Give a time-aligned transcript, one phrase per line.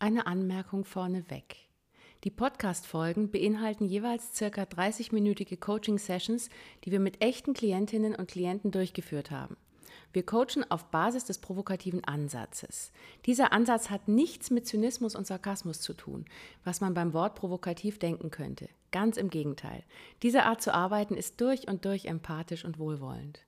[0.00, 1.56] Eine Anmerkung vorneweg.
[2.22, 6.50] Die Podcast-Folgen beinhalten jeweils circa 30-minütige Coaching-Sessions,
[6.84, 9.56] die wir mit echten Klientinnen und Klienten durchgeführt haben.
[10.12, 12.92] Wir coachen auf Basis des provokativen Ansatzes.
[13.26, 16.26] Dieser Ansatz hat nichts mit Zynismus und Sarkasmus zu tun,
[16.62, 18.68] was man beim Wort provokativ denken könnte.
[18.92, 19.82] Ganz im Gegenteil.
[20.22, 23.47] Diese Art zu arbeiten ist durch und durch empathisch und wohlwollend.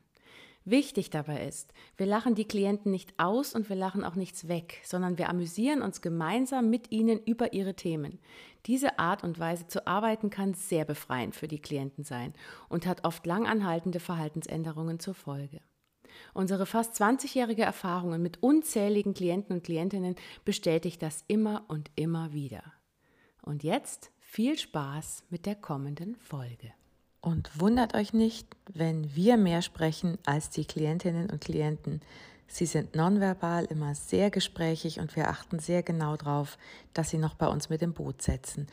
[0.63, 4.79] Wichtig dabei ist, wir lachen die Klienten nicht aus und wir lachen auch nichts weg,
[4.83, 8.19] sondern wir amüsieren uns gemeinsam mit ihnen über ihre Themen.
[8.67, 12.33] Diese Art und Weise zu arbeiten kann sehr befreiend für die Klienten sein
[12.69, 15.61] und hat oft langanhaltende Verhaltensänderungen zur Folge.
[16.33, 20.15] Unsere fast 20-jährige Erfahrungen mit unzähligen Klienten und Klientinnen
[20.45, 22.61] bestätigt das immer und immer wieder.
[23.41, 26.71] Und jetzt viel Spaß mit der kommenden Folge.
[27.21, 32.01] Und wundert euch nicht, wenn wir mehr sprechen als die Klientinnen und Klienten.
[32.47, 36.57] Sie sind nonverbal immer sehr gesprächig und wir achten sehr genau darauf,
[36.93, 38.67] dass sie noch bei uns mit im Boot setzen.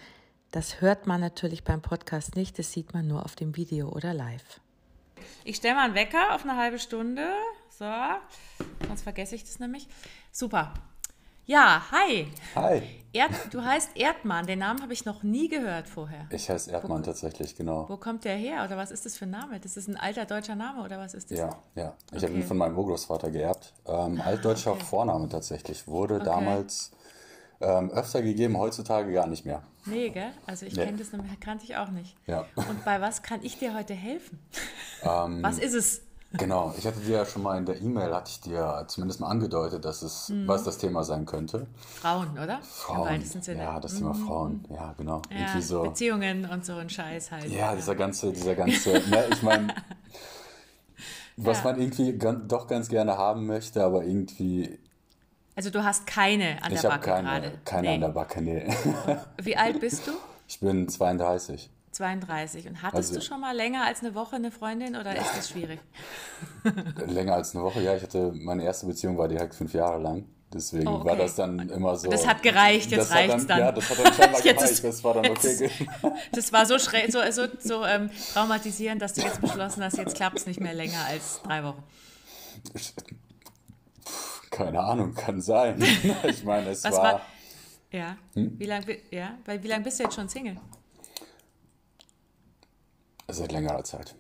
[0.51, 4.15] Das hört man natürlich beim Podcast nicht, das sieht man nur auf dem Video oder
[4.15, 4.61] live.
[5.45, 7.29] Ich stelle mal einen Wecker auf eine halbe Stunde.
[7.71, 7.85] So,
[8.87, 9.87] sonst vergesse ich das nämlich.
[10.33, 10.73] Super.
[11.51, 12.27] Ja, hi.
[12.57, 12.83] Hi.
[13.15, 16.27] Erd, du heißt Erdmann, den Namen habe ich noch nie gehört vorher.
[16.29, 17.89] Ich heiße Erdmann wo, tatsächlich, genau.
[17.89, 19.59] Wo kommt der her oder was ist das für ein Name?
[19.59, 21.39] Das ist ein alter deutscher Name oder was ist das?
[21.39, 21.95] Ja, ja.
[22.11, 22.27] Ich okay.
[22.27, 23.73] habe ihn von meinem Urgroßvater geerbt.
[23.87, 24.85] Ähm, altdeutscher okay.
[24.85, 25.89] Vorname tatsächlich.
[25.89, 26.27] Wurde okay.
[26.27, 26.91] damals
[27.63, 29.63] ähm, öfter gegeben, heutzutage gar nicht mehr.
[29.87, 30.33] Nee, gell?
[30.45, 30.85] Also ich nee.
[30.85, 32.15] kenne das, kannte ich auch nicht.
[32.27, 32.45] Ja.
[32.57, 34.39] Und bei was kann ich dir heute helfen?
[35.03, 36.03] Ähm, was ist es?
[36.33, 39.29] Genau, ich hatte dir ja schon mal in der E-Mail, hatte ich dir zumindest mal
[39.29, 40.47] angedeutet, dass es, mhm.
[40.47, 41.67] was das Thema sein könnte.
[42.01, 42.61] Frauen, oder?
[42.61, 44.27] Frauen, ja, das Thema mhm.
[44.27, 45.23] Frauen, ja, genau.
[45.31, 47.51] Ja, so, Beziehungen und so ein Scheiß halt.
[47.51, 49.75] Ja, dieser ganze, dieser ganze, ne, ich meine,
[51.39, 51.65] was ja.
[51.65, 54.79] man irgendwie doch ganz gerne haben möchte, aber irgendwie...
[55.57, 57.53] Also du hast keine an ich der Backe keine, gerade?
[57.65, 57.95] keine nee.
[57.95, 58.69] an der Backe, nee.
[59.43, 60.13] Wie alt bist du?
[60.47, 61.71] Ich bin 32.
[61.99, 62.69] 32.
[62.69, 65.51] Und hattest also, du schon mal länger als eine Woche eine Freundin oder ist das
[65.51, 65.81] schwierig?
[67.07, 67.95] länger als eine Woche, ja.
[67.97, 70.25] Ich hatte, meine erste Beziehung war direkt fünf Jahre lang.
[70.51, 71.11] Deswegen oh, okay.
[71.11, 72.09] war das dann immer so.
[72.09, 73.59] Das hat gereicht, jetzt reicht es dann.
[73.59, 75.71] Ja, das hat dann scheinbar gereicht, das war dann okay.
[76.33, 80.17] das war so schräg, so, so, so ähm, traumatisierend, dass du jetzt beschlossen hast, jetzt
[80.17, 81.83] klappt es nicht mehr länger als drei Wochen.
[84.51, 85.83] Keine Ahnung, kann sein.
[86.25, 87.21] ich meine, es war, war.
[87.91, 88.17] Ja.
[88.33, 88.59] Hm?
[88.59, 89.37] Wie lange ja?
[89.45, 90.57] wie lang bist du jetzt schon Single?
[93.31, 94.15] Seit längerer Zeit.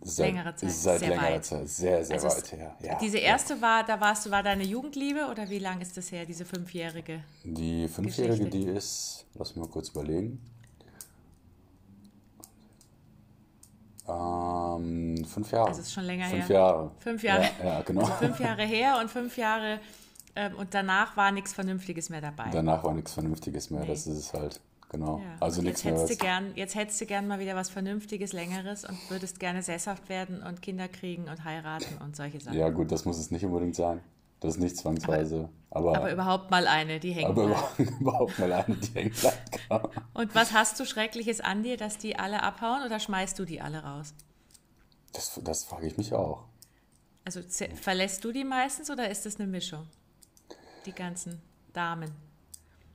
[0.00, 0.70] Seit, längere Zeit.
[0.70, 1.44] Seit sehr längerer weit.
[1.44, 1.68] Zeit.
[1.68, 2.76] Sehr, sehr also weit her.
[2.80, 3.60] Ja, diese erste ja.
[3.60, 7.22] war, da warst du, war deine Jugendliebe oder wie lange ist das her, diese fünfjährige?
[7.44, 8.58] Die fünfjährige, Geschichte?
[8.58, 10.40] die ist, lass mich mal kurz überlegen.
[14.08, 15.68] Ähm, fünf Jahre.
[15.68, 16.56] Also ist schon länger fünf her.
[16.56, 16.90] Jahre.
[16.98, 17.48] Fünf Jahre.
[17.60, 18.00] Ja, ja genau.
[18.00, 19.78] Also fünf Jahre her und fünf Jahre
[20.34, 22.48] ähm, und danach war nichts Vernünftiges mehr dabei.
[22.50, 23.88] Danach war nichts Vernünftiges mehr, nee.
[23.88, 24.60] das ist es halt.
[24.92, 25.18] Genau.
[25.18, 25.36] Ja.
[25.40, 25.98] Also nichts mehr.
[25.98, 30.10] Hättest gern, jetzt hättest du gern mal wieder was Vernünftiges, Längeres und würdest gerne sesshaft
[30.10, 32.58] werden und Kinder kriegen und heiraten und solche Sachen.
[32.58, 34.02] Ja, gut, das muss es nicht unbedingt sein.
[34.40, 35.48] Das ist nicht zwangsweise.
[35.70, 37.78] Aber, aber, aber überhaupt mal eine, die hängt Aber bleibt.
[38.00, 39.60] überhaupt mal eine, die hängt bleibt.
[39.68, 39.90] Genau.
[40.12, 43.62] Und was hast du Schreckliches an dir, dass die alle abhauen oder schmeißt du die
[43.62, 44.12] alle raus?
[45.14, 46.44] Das, das frage ich mich auch.
[47.24, 47.40] Also
[47.80, 49.86] verlässt du die meistens oder ist das eine Mischung?
[50.84, 51.40] Die ganzen
[51.72, 52.10] Damen.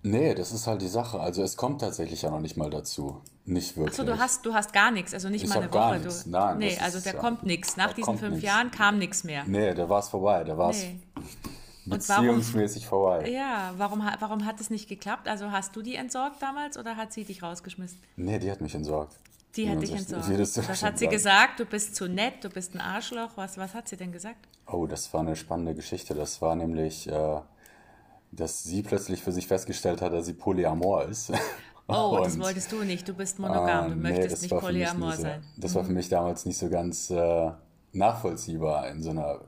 [0.04, 1.20] Nee, das ist halt die Sache.
[1.20, 3.22] Also es kommt tatsächlich ja noch nicht mal dazu.
[3.46, 4.00] Nicht wirklich.
[4.00, 6.00] Achso, du hast, du hast gar nichts, also nicht ich mal eine gar Woche.
[6.00, 6.24] Nichts.
[6.24, 7.78] Du, Nein, nee, also da kommt nichts.
[7.78, 8.44] Nach diesen fünf nix.
[8.44, 9.44] Jahren kam nichts mehr.
[9.46, 10.44] Nee, da war es vorbei.
[10.44, 11.00] Da war es nee.
[11.86, 13.32] beziehungsmäßig warum, vorbei.
[13.32, 15.28] Ja, warum, warum hat es nicht geklappt?
[15.28, 18.00] Also hast du die entsorgt damals oder hat sie dich rausgeschmissen?
[18.18, 19.18] Nee, die hat mich entsorgt.
[19.56, 20.30] Die hat dich entsorgt.
[20.70, 21.60] Was hat sie gesagt?
[21.60, 23.32] Du bist zu nett, du bist ein Arschloch.
[23.36, 24.48] Was, was hat sie denn gesagt?
[24.68, 26.14] Oh, das war eine spannende Geschichte.
[26.14, 27.08] Das war nämlich...
[27.08, 27.42] Äh,
[28.38, 31.34] dass sie plötzlich für sich festgestellt hat, dass sie polyamor ist.
[31.90, 33.08] Oh, und, das wolltest du nicht.
[33.08, 33.86] Du bist monogam.
[33.86, 35.42] Du ähm, möchtest nee, nicht polyamor nicht sein.
[35.56, 35.96] das war für mhm.
[35.96, 37.52] mich damals nicht so ganz äh,
[37.94, 39.40] nachvollziehbar in so einer.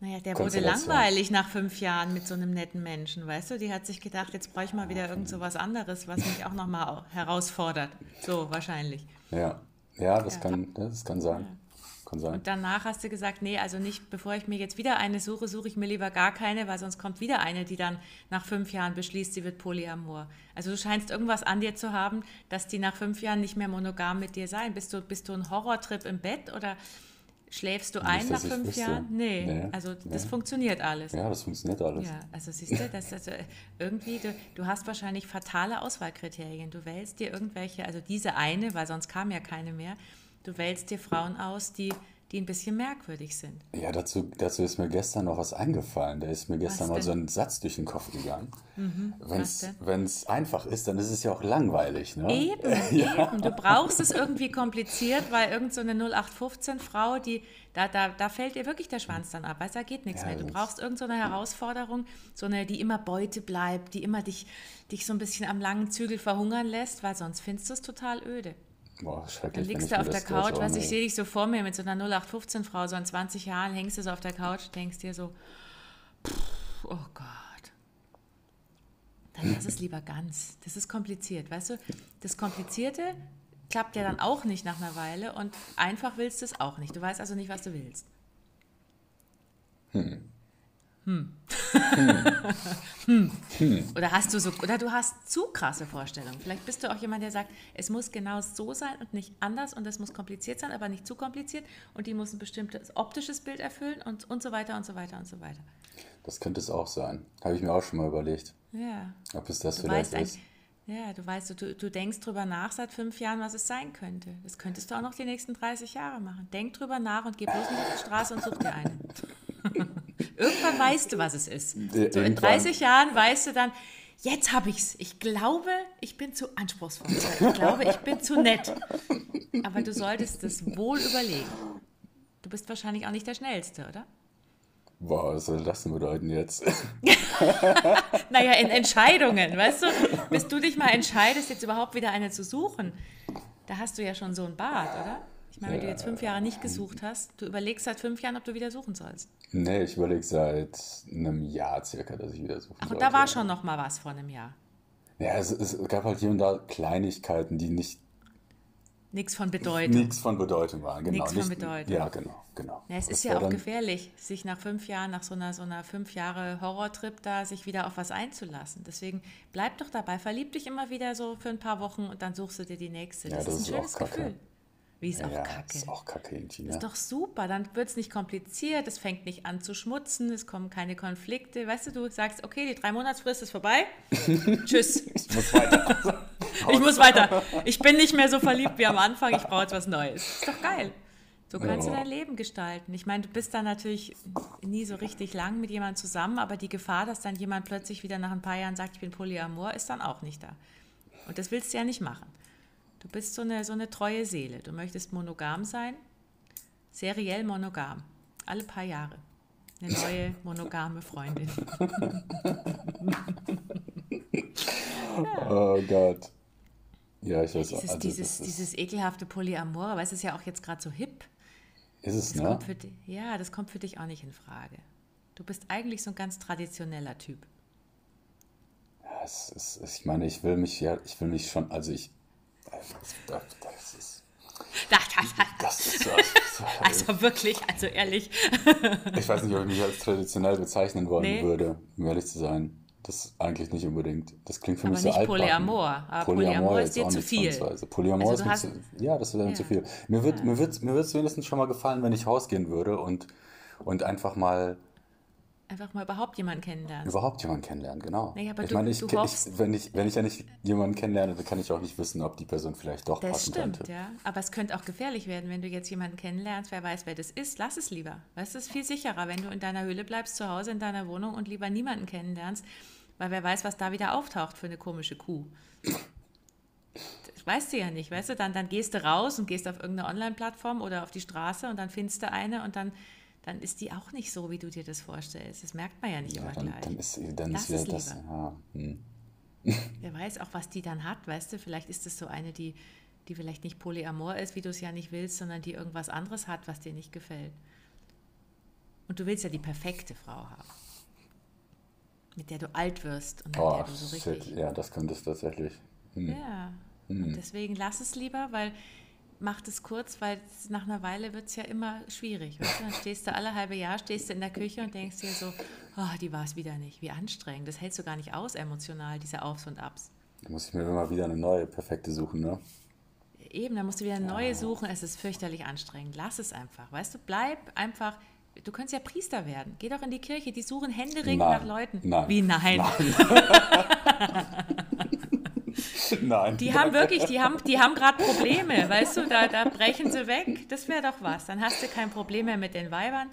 [0.00, 3.58] Naja, der wurde langweilig nach fünf Jahren mit so einem netten Menschen, weißt du?
[3.58, 6.46] Die hat sich gedacht, jetzt brauche ich mal wieder irgend so was anderes, was mich
[6.46, 7.90] auch nochmal herausfordert.
[8.22, 9.06] So, wahrscheinlich.
[9.30, 9.60] Ja,
[9.98, 10.40] ja, das, ja.
[10.40, 11.42] Kann, das kann sein.
[11.42, 11.61] Ja.
[12.12, 12.34] Kann sein.
[12.34, 15.48] Und danach hast du gesagt, nee, also nicht, bevor ich mir jetzt wieder eine suche,
[15.48, 17.98] suche ich mir lieber gar keine, weil sonst kommt wieder eine, die dann
[18.28, 20.28] nach fünf Jahren beschließt, sie wird Polyamor.
[20.54, 23.68] Also du scheinst irgendwas an dir zu haben, dass die nach fünf Jahren nicht mehr
[23.68, 24.74] monogam mit dir sein.
[24.74, 26.76] Bist du, bist du ein Horrortrip im Bett oder
[27.54, 28.76] Schläfst du ein Nicht, nach dass ich fünf.
[28.76, 29.06] Jahren?
[29.10, 30.28] Nee, Nee, also das nee.
[30.30, 31.12] funktioniert alles.
[31.12, 32.06] Ja, das funktioniert alles.
[32.08, 33.30] Ja, also siehst du, das, also
[33.78, 36.70] irgendwie, du, du hast wahrscheinlich fatale Auswahlkriterien.
[36.70, 39.96] Du wählst dir irgendwelche, also diese eine, weil sonst kam ja keine mehr,
[40.44, 41.92] du wählst dir Frauen aus, die,
[42.32, 43.62] die ein bisschen merkwürdig sind.
[43.74, 46.18] Ja, dazu, dazu ist mir gestern noch was eingefallen.
[46.18, 47.02] Da ist mir gestern mal denn?
[47.02, 48.48] so ein Satz durch den Kopf gegangen.
[49.18, 52.16] was Wenn es einfach ist, dann ist es ja auch langweilig.
[52.16, 52.32] Ne?
[52.32, 53.42] Eben, eben.
[53.42, 57.42] Du brauchst es irgendwie kompliziert, weil irgend so eine 0815-Frau, die,
[57.74, 60.28] da, da, da fällt ihr wirklich der Schwanz dann ab, weißt, da geht nichts Ja,
[60.28, 60.36] mehr.
[60.38, 64.46] Du brauchst irgend so eine Herausforderung, so eine, die immer Beute bleibt, die immer dich,
[64.90, 68.26] dich so ein bisschen am langen Zügel verhungern lässt, weil sonst findest du es total
[68.26, 68.54] öde.
[69.02, 69.66] Boah, schrecklich.
[69.66, 72.04] liegst du auf der Couch, weißt ich sehe dich so vor mir mit so einer
[72.04, 75.32] 0815-Frau, so in 20 Jahren hängst du so auf der Couch, denkst dir so,
[76.26, 77.26] pff, oh Gott.
[79.34, 80.58] Dann lass es lieber ganz.
[80.64, 81.78] Das ist kompliziert, weißt du?
[82.20, 83.02] Das Komplizierte
[83.70, 86.94] klappt ja dann auch nicht nach einer Weile und einfach willst du es auch nicht.
[86.94, 88.06] Du weißt also nicht, was du willst.
[89.92, 90.28] Hm.
[91.04, 91.34] Hm.
[93.96, 96.38] Oder hast du so, oder du hast zu krasse Vorstellungen.
[96.40, 99.74] Vielleicht bist du auch jemand, der sagt, es muss genau so sein und nicht anders
[99.74, 101.64] und es muss kompliziert sein, aber nicht zu kompliziert
[101.94, 105.16] und die muss ein bestimmtes optisches Bild erfüllen und, und so weiter und so weiter
[105.18, 105.60] und so weiter.
[106.22, 107.26] Das könnte es auch sein.
[107.42, 109.12] Habe ich mir auch schon mal überlegt, Ja.
[109.34, 110.38] ob es das Du vielleicht ist.
[110.86, 114.30] ja, du weißt, du, du denkst drüber nach seit fünf Jahren, was es sein könnte.
[114.44, 116.48] Das könntest du auch noch die nächsten 30 Jahre machen.
[116.52, 118.98] Denk drüber nach und geh bloß nicht auf die Straße und such dir eine.
[120.36, 121.72] Irgendwann weißt du, was es ist.
[121.72, 122.34] So in Irgendwann.
[122.36, 123.72] 30 Jahren weißt du dann,
[124.20, 124.94] jetzt habe ich's.
[124.98, 125.70] Ich glaube,
[126.00, 127.10] ich bin zu anspruchsvoll.
[127.10, 128.72] Ich glaube, ich bin zu nett.
[129.64, 131.80] Aber du solltest es wohl überlegen.
[132.42, 134.06] Du bist wahrscheinlich auch nicht der Schnellste, oder?
[134.98, 136.64] Boah, was soll das denn bedeuten jetzt?
[138.30, 139.86] Naja, in Entscheidungen, weißt du?
[140.30, 142.92] Bis du dich mal entscheidest, jetzt überhaupt wieder eine zu suchen,
[143.66, 145.22] da hast du ja schon so ein Bad, oder?
[145.62, 148.44] Meine, wenn du jetzt fünf Jahre nicht gesucht hast, du überlegst seit fünf Jahren, ob
[148.44, 149.30] du wieder suchen sollst.
[149.52, 150.78] nee, ich überlege seit
[151.10, 153.04] einem Jahr circa, dass ich wieder suchen Ach, und sollte.
[153.04, 154.54] da war schon noch mal was vor einem Jahr.
[155.18, 158.00] Ja, es, es gab halt hier und da Kleinigkeiten, die nicht
[159.14, 159.94] Nichts von Bedeutung.
[160.00, 161.04] nichts von Bedeutung waren.
[161.04, 161.92] Genau, Nichts von Bedeutung.
[161.92, 162.82] Ja, genau, genau.
[162.88, 165.60] Ja, es Das ist ja auch gefährlich, sich nach fünf Jahren, nach so einer, so
[165.60, 168.84] einer fünf Jahre Horrortrip da, sich wieder auf was einzulassen.
[168.86, 169.20] Deswegen
[169.52, 172.58] bleib doch dabei, verlieb dich immer wieder so für ein paar Wochen und dann suchst
[172.60, 173.28] du dir die nächste.
[173.28, 173.94] Ja, Das, das ist ein ist schönes.
[173.96, 174.34] Gefühl.
[175.02, 175.76] Wie ist auch ja, kacke.
[175.76, 176.70] ist auch kacke irgendwie, ne?
[176.70, 180.46] Ist doch super, dann wird es nicht kompliziert, es fängt nicht an zu schmutzen, es
[180.46, 181.66] kommen keine Konflikte.
[181.66, 183.84] Weißt du, du sagst, okay, die drei Monatsfrist ist vorbei.
[184.64, 185.04] Tschüss.
[185.14, 186.28] Ich muss weiter.
[186.70, 187.42] Ich muss weiter.
[187.64, 190.22] Ich bin nicht mehr so verliebt wie am Anfang, ich brauche jetzt was Neues.
[190.22, 190.92] Ist doch geil.
[191.48, 191.98] So kannst du Ja.
[191.98, 192.94] dein Leben gestalten.
[192.94, 194.14] Ich meine, du bist dann natürlich
[194.60, 198.18] nie so richtig lang mit jemandem zusammen, aber die Gefahr, dass dann jemand plötzlich wieder
[198.18, 200.50] nach ein paar Jahren sagt, ich bin Polyamor, ist dann auch nicht da.
[201.26, 202.26] Und das willst du ja nicht machen.
[203.02, 204.60] Du bist so eine, so eine treue Seele.
[204.60, 205.96] Du möchtest monogam sein,
[206.92, 208.04] seriell monogam.
[208.46, 209.16] Alle paar Jahre.
[209.80, 211.50] Eine neue monogame Freundin.
[215.50, 216.30] oh Gott.
[217.22, 220.36] Ja, ich weiß Dieses, also, dieses, das ist, dieses ekelhafte Polyamor, aber es ist ja
[220.36, 221.24] auch jetzt gerade so hip.
[222.02, 222.48] ist es, Das ne?
[222.48, 222.76] kommt für
[223.06, 224.78] ja, das kommt für dich auch nicht in Frage.
[225.34, 227.44] Du bist eigentlich so ein ganz traditioneller Typ.
[229.02, 232.12] Ja, es ist, ich meine, ich will mich ja, ich will mich schon, also ich,
[233.26, 234.22] das, das ist,
[235.60, 236.10] das ist so,
[236.82, 238.30] Also wirklich, also ehrlich.
[239.18, 241.42] ich weiß nicht, ob ich mich als traditionell bezeichnen wollen Nee.
[241.42, 242.78] würde, um ehrlich zu sein.
[243.04, 244.32] Das eigentlich nicht unbedingt.
[244.44, 245.26] Das klingt für Aber mich so altbacken.
[245.26, 246.04] Polyamor.
[246.08, 247.50] Aber Polyamor ist jetzt dir zu viel.
[247.90, 249.56] Polyamor Also ist mir hast- zu, ja, das wäre mir Ja.
[249.56, 249.82] zu viel.
[250.06, 253.26] Mir wird, mir wird, mir wird's wenigstens schon mal gefallen, wenn ich rausgehen würde und,
[253.80, 254.76] und einfach mal
[255.72, 257.08] Einfach mal überhaupt jemanden kennenlernen.
[257.08, 258.34] überhaupt jemanden kennenlernen, genau.
[258.36, 260.94] Naja, aber ich du- meine, ich, du ich, wenn, ich, wenn ich ja nicht jemanden
[260.94, 263.76] kennenlerne, dann kann ich auch nicht wissen, ob die Person vielleicht doch Das passen stimmt,
[263.78, 263.92] könnte.
[263.92, 264.10] ja.
[264.22, 267.30] Aber es könnte auch gefährlich werden, wenn du jetzt jemanden kennenlernst, wer weiß, wer das
[267.30, 267.58] ist.
[267.58, 268.18] Lass es lieber.
[268.34, 270.78] Weißt du, es ist viel sicherer, wenn du in deiner Höhle bleibst, zu Hause in
[270.78, 272.64] deiner Wohnung und lieber niemanden kennenlernst,
[273.16, 275.46] weil wer weiß, was da wieder auftaucht für eine komische Kuh.
[277.34, 278.36] Das weißt du ja nicht, weißt du?
[278.36, 281.78] Dann, dann gehst du raus und gehst auf irgendeine Online-Plattform oder auf die Straße und
[281.78, 282.92] dann findest du eine und dann,
[283.42, 285.62] dann ist die auch nicht so, wie du dir das vorstellst.
[285.64, 286.80] Das merkt man ja nicht Ja, immer dann, gleich.
[286.82, 288.10] dann ist, dann Lass ist das.
[288.10, 288.98] Ja, hm.
[290.00, 291.58] Wer weiß auch, was die dann hat, weißt du?
[291.58, 292.74] Vielleicht ist es so eine, die,
[293.28, 296.48] die vielleicht nicht polyamor ist, wie du es ja nicht willst, sondern die irgendwas anderes
[296.48, 297.52] hat, was dir nicht gefällt.
[299.08, 300.68] Und du willst ja die perfekte Frau haben.
[302.36, 304.26] Mit der du alt wirst und mit Oh, der du so shit.
[304.26, 304.56] richtig.
[304.56, 305.72] Ja, das könnte es tatsächlich.
[306.14, 306.28] Hm.
[306.28, 306.72] Ja.
[307.08, 308.72] Und deswegen lass es lieber, weil
[309.42, 312.60] macht es kurz, weil nach einer Weile wird es ja immer schwierig.
[312.60, 312.84] Weißt du?
[312.84, 315.52] Dann stehst du alle halbe Jahr, stehst du in der Küche und denkst dir so,
[315.96, 317.02] oh, die war es wieder nicht.
[317.02, 317.68] Wie anstrengend.
[317.68, 320.10] Das hältst du gar nicht aus emotional, diese Aufs und Abs.
[320.42, 322.58] Da muss ich mir immer wieder eine neue perfekte suchen, ne?
[323.52, 324.88] eben, dann musst du wieder neue suchen.
[324.88, 326.16] Es ist fürchterlich anstrengend.
[326.16, 326.90] Lass es einfach.
[326.90, 328.16] Weißt du, bleib einfach.
[328.64, 329.76] Du könntest ja Priester werden.
[329.78, 330.52] Geh doch in die Kirche.
[330.52, 332.00] Die suchen händeringend nach Leuten.
[332.02, 332.28] Nein.
[332.28, 332.76] Wie nein?
[332.78, 333.14] Nein.
[336.22, 336.56] Nein.
[336.56, 340.26] Die haben wirklich, die haben, die haben gerade Probleme, weißt du, da, da brechen sie
[340.26, 340.68] weg.
[340.68, 341.46] Das wäre doch was.
[341.46, 343.28] Dann hast du kein Problem mehr mit den Weibern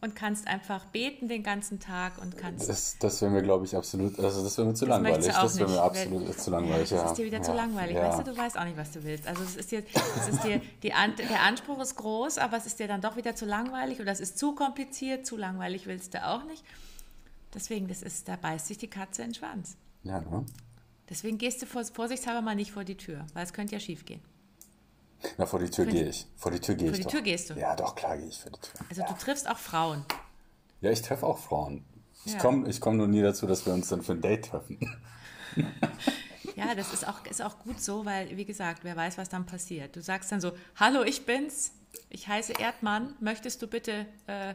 [0.00, 2.68] und kannst einfach beten den ganzen Tag und kannst.
[2.68, 5.26] Das, das wäre mir, glaube ich, absolut, also das wäre mir zu Das langweilig.
[5.26, 7.02] Das wäre mir absolut Weil- zu langweilig, ja.
[7.02, 8.08] Das ist dir wieder zu Ja, langweilig, ja.
[8.08, 9.26] weißt du, du weißt auch nicht, was du willst.
[9.26, 9.82] Also es ist dir,
[10.20, 13.34] es ist dir die der Anspruch ist groß, aber es ist dir dann doch wieder
[13.34, 16.62] zu langweilig oder es ist zu kompliziert, zu langweilig willst du auch nicht.
[17.54, 19.76] Deswegen, das ist, da beißt sich die Katze in den Schwanz.
[20.02, 20.44] Ja, ne?
[21.08, 24.04] Deswegen gehst du vor, vorsichtshalber mal nicht vor die Tür, weil es könnte ja schief
[24.04, 24.20] gehen.
[25.38, 26.26] Na, vor die Tür Vor- gehe ich.
[26.36, 27.10] Vor die Tür gehe Vor ich die doch.
[27.12, 27.54] Tür gehst du?
[27.54, 28.80] Ja, doch, klar gehe ich vor die Tür.
[28.90, 30.04] Also du triffst auch Frauen.
[30.80, 31.84] Ja, ich treffe auch Frauen.
[32.24, 32.38] Ich Ja.
[32.38, 34.78] komme ich komm nur nie dazu, dass wir uns dann für ein Date treffen.
[36.54, 39.44] Ja, das ist auch, ist auch gut so, weil, wie gesagt, wer weiß, was dann
[39.44, 39.94] passiert.
[39.94, 41.72] Du sagst dann so, hallo, ich bin's,
[42.08, 44.54] ich heiße Erdmann, möchtest du bitte, äh,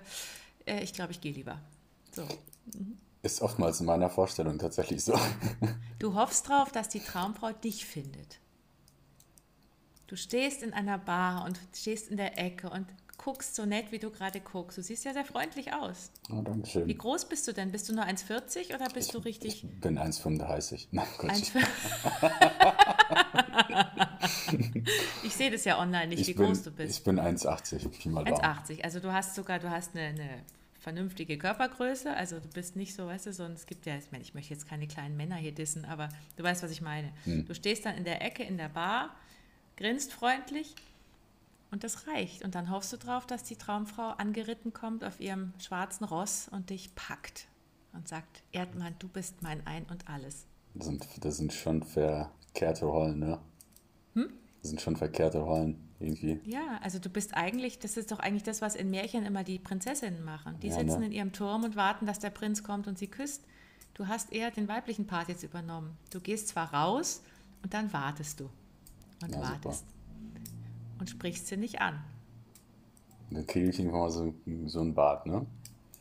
[0.66, 1.60] äh, ich glaube, ich gehe lieber.
[2.12, 2.28] So.
[3.24, 5.14] Ist oftmals in meiner Vorstellung tatsächlich so.
[6.00, 8.40] Du hoffst drauf, dass die Traumfrau dich findet.
[10.08, 12.88] Du stehst in einer Bar und stehst in der Ecke und
[13.18, 14.80] guckst so nett, wie du gerade guckst.
[14.80, 16.10] Du siehst ja sehr freundlich aus.
[16.32, 16.98] Oh, Wie Dankeschön.
[16.98, 17.72] groß bist du denn?
[17.72, 20.88] Bist du nur 1,40 oder bist du richtig Ich bin 1,35.
[20.92, 21.66] Nein, Gott, ich, 1,40?
[25.24, 26.98] ich sehe das ja online nicht, wie ich bin, groß du bist.
[26.98, 27.88] Ich bin 1,80.
[27.90, 28.42] Pi mal Daumen.
[28.42, 28.84] 1,80.
[28.84, 30.44] Also du hast sogar, du hast eine, eine
[30.82, 32.14] vernünftige Körpergröße.
[32.14, 34.88] Also du bist nicht so, weißt du, so, es gibt ja, ich möchte jetzt keine
[34.88, 37.14] kleinen Männer hier dissen, aber du weißt, was ich meine.
[37.24, 37.46] Hm.
[37.46, 39.16] Du stehst dann in der Ecke in der Bar,
[39.78, 40.76] grinst freundlich
[41.70, 42.44] und das reicht.
[42.44, 46.72] Und dann hoffst du drauf, dass die Traumfrau angeritten kommt auf ihrem schwarzen Ross und
[46.72, 47.48] dich packt
[47.94, 50.48] und sagt, Erdmann, du bist mein Ein und Alles.
[50.74, 53.40] Das sind, das sind schon verkehrte Rollen, ne?
[54.16, 54.34] Hm?
[54.62, 56.40] Das sind schon verkehrte Rollen, irgendwie.
[56.46, 59.60] Ja, also du bist eigentlich, das ist doch eigentlich das, was in Märchen immer die
[59.60, 60.60] Prinzessinnen machen.
[60.62, 61.06] Die Ja, sitzen ne?
[61.08, 63.44] in ihrem Turm und warten, dass der Prinz kommt und sie küsst.
[63.94, 65.98] Du hast eher den weiblichen Part jetzt übernommen.
[66.12, 67.22] Du gehst zwar raus
[67.64, 68.50] und dann wartest du.
[69.22, 69.66] Und Ja, super.
[69.66, 69.86] wartest.
[71.00, 72.00] Und sprichst sie nicht an.
[73.30, 74.34] Dann kriege ich irgendwann mal so,
[74.66, 75.46] so ein Bart, ne?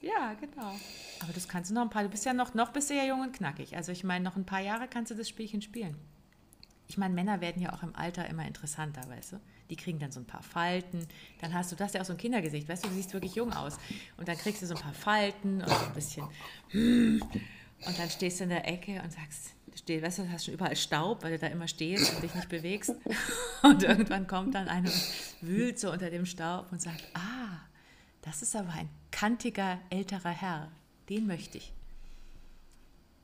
[0.00, 0.72] Ja, genau.
[1.20, 3.04] Aber das kannst du noch ein paar, du bist ja noch, noch bist du ja
[3.04, 3.76] jung und knackig.
[3.76, 5.96] Also ich meine, noch ein paar Jahre kannst du das Spielchen spielen.
[6.90, 9.40] Ich meine, Männer werden ja auch im Alter immer interessanter, weißt du?
[9.70, 11.06] Die kriegen dann so ein paar Falten.
[11.40, 13.52] Dann hast du, hast ja auch so ein Kindergesicht, weißt du, du siehst wirklich jung
[13.52, 13.78] aus.
[14.16, 16.24] Und dann kriegst du so ein paar Falten und so ein bisschen.
[16.72, 20.54] Und dann stehst du in der Ecke und sagst, steh, weißt du, du hast schon
[20.54, 22.92] überall Staub, weil du da immer stehst und dich nicht bewegst.
[23.62, 27.60] Und irgendwann kommt dann einer und wühlt so unter dem Staub und sagt, ah,
[28.22, 30.72] das ist aber ein kantiger älterer Herr.
[31.08, 31.72] Den möchte ich.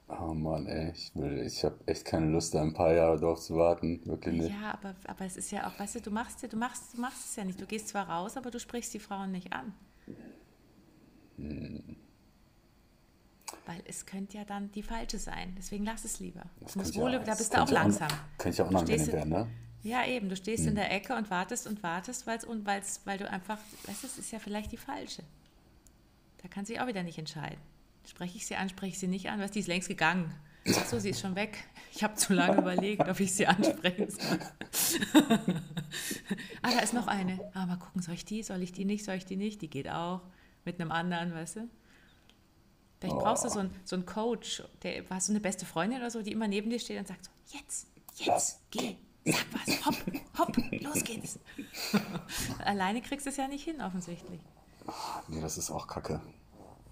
[0.08, 3.40] Oh Mann, ey, ich, will- ich habe echt keine Lust, da ein paar Jahre drauf
[3.40, 4.00] zu warten.
[4.06, 4.50] Wirklich nicht.
[4.50, 7.30] Ja, aber, aber es ist ja auch, weißt du, du machst, du, machst, du machst
[7.30, 7.60] es ja nicht.
[7.60, 9.72] Du gehst zwar raus, aber du sprichst die Frauen nicht an.
[13.66, 15.54] Weil es könnte ja dann die falsche sein.
[15.58, 16.44] Deswegen lass es lieber.
[16.64, 18.08] Es muss wohl, ja- da das bist du auch langsam.
[18.38, 19.48] Könnte ja Du unangenehm werden, ne?
[19.82, 20.28] Ja, eben.
[20.28, 23.58] Du stehst in der Ecke und wartest und wartest, weil's, und weil's, weil du einfach,
[23.86, 25.22] weißt du, es ist ja vielleicht die falsche.
[26.42, 27.58] Da kann sie auch wieder nicht entscheiden.
[28.06, 29.40] Spreche ich sie an, spreche ich sie nicht an?
[29.40, 30.32] Was, die ist längst gegangen.
[30.68, 31.64] Ach so, sie ist schon weg.
[31.92, 34.38] Ich habe zu lange überlegt, ob ich sie ansprechen soll.
[36.62, 37.38] ah, da ist noch eine.
[37.54, 38.42] Ah, mal gucken, soll ich die?
[38.42, 39.04] Soll ich die nicht?
[39.04, 39.62] Soll ich die nicht?
[39.62, 40.22] Die geht auch.
[40.64, 41.68] Mit einem anderen, weißt du?
[42.98, 46.10] Vielleicht brauchst du so einen, so einen Coach, der, hast du eine beste Freundin oder
[46.10, 49.96] so, die immer neben dir steht und sagt so, jetzt, jetzt, geh, sag was, hopp,
[50.38, 51.38] hopp, los geht's.
[52.64, 54.40] Alleine kriegst du es ja nicht hin, offensichtlich.
[55.28, 56.20] Nee, das ist auch kacke.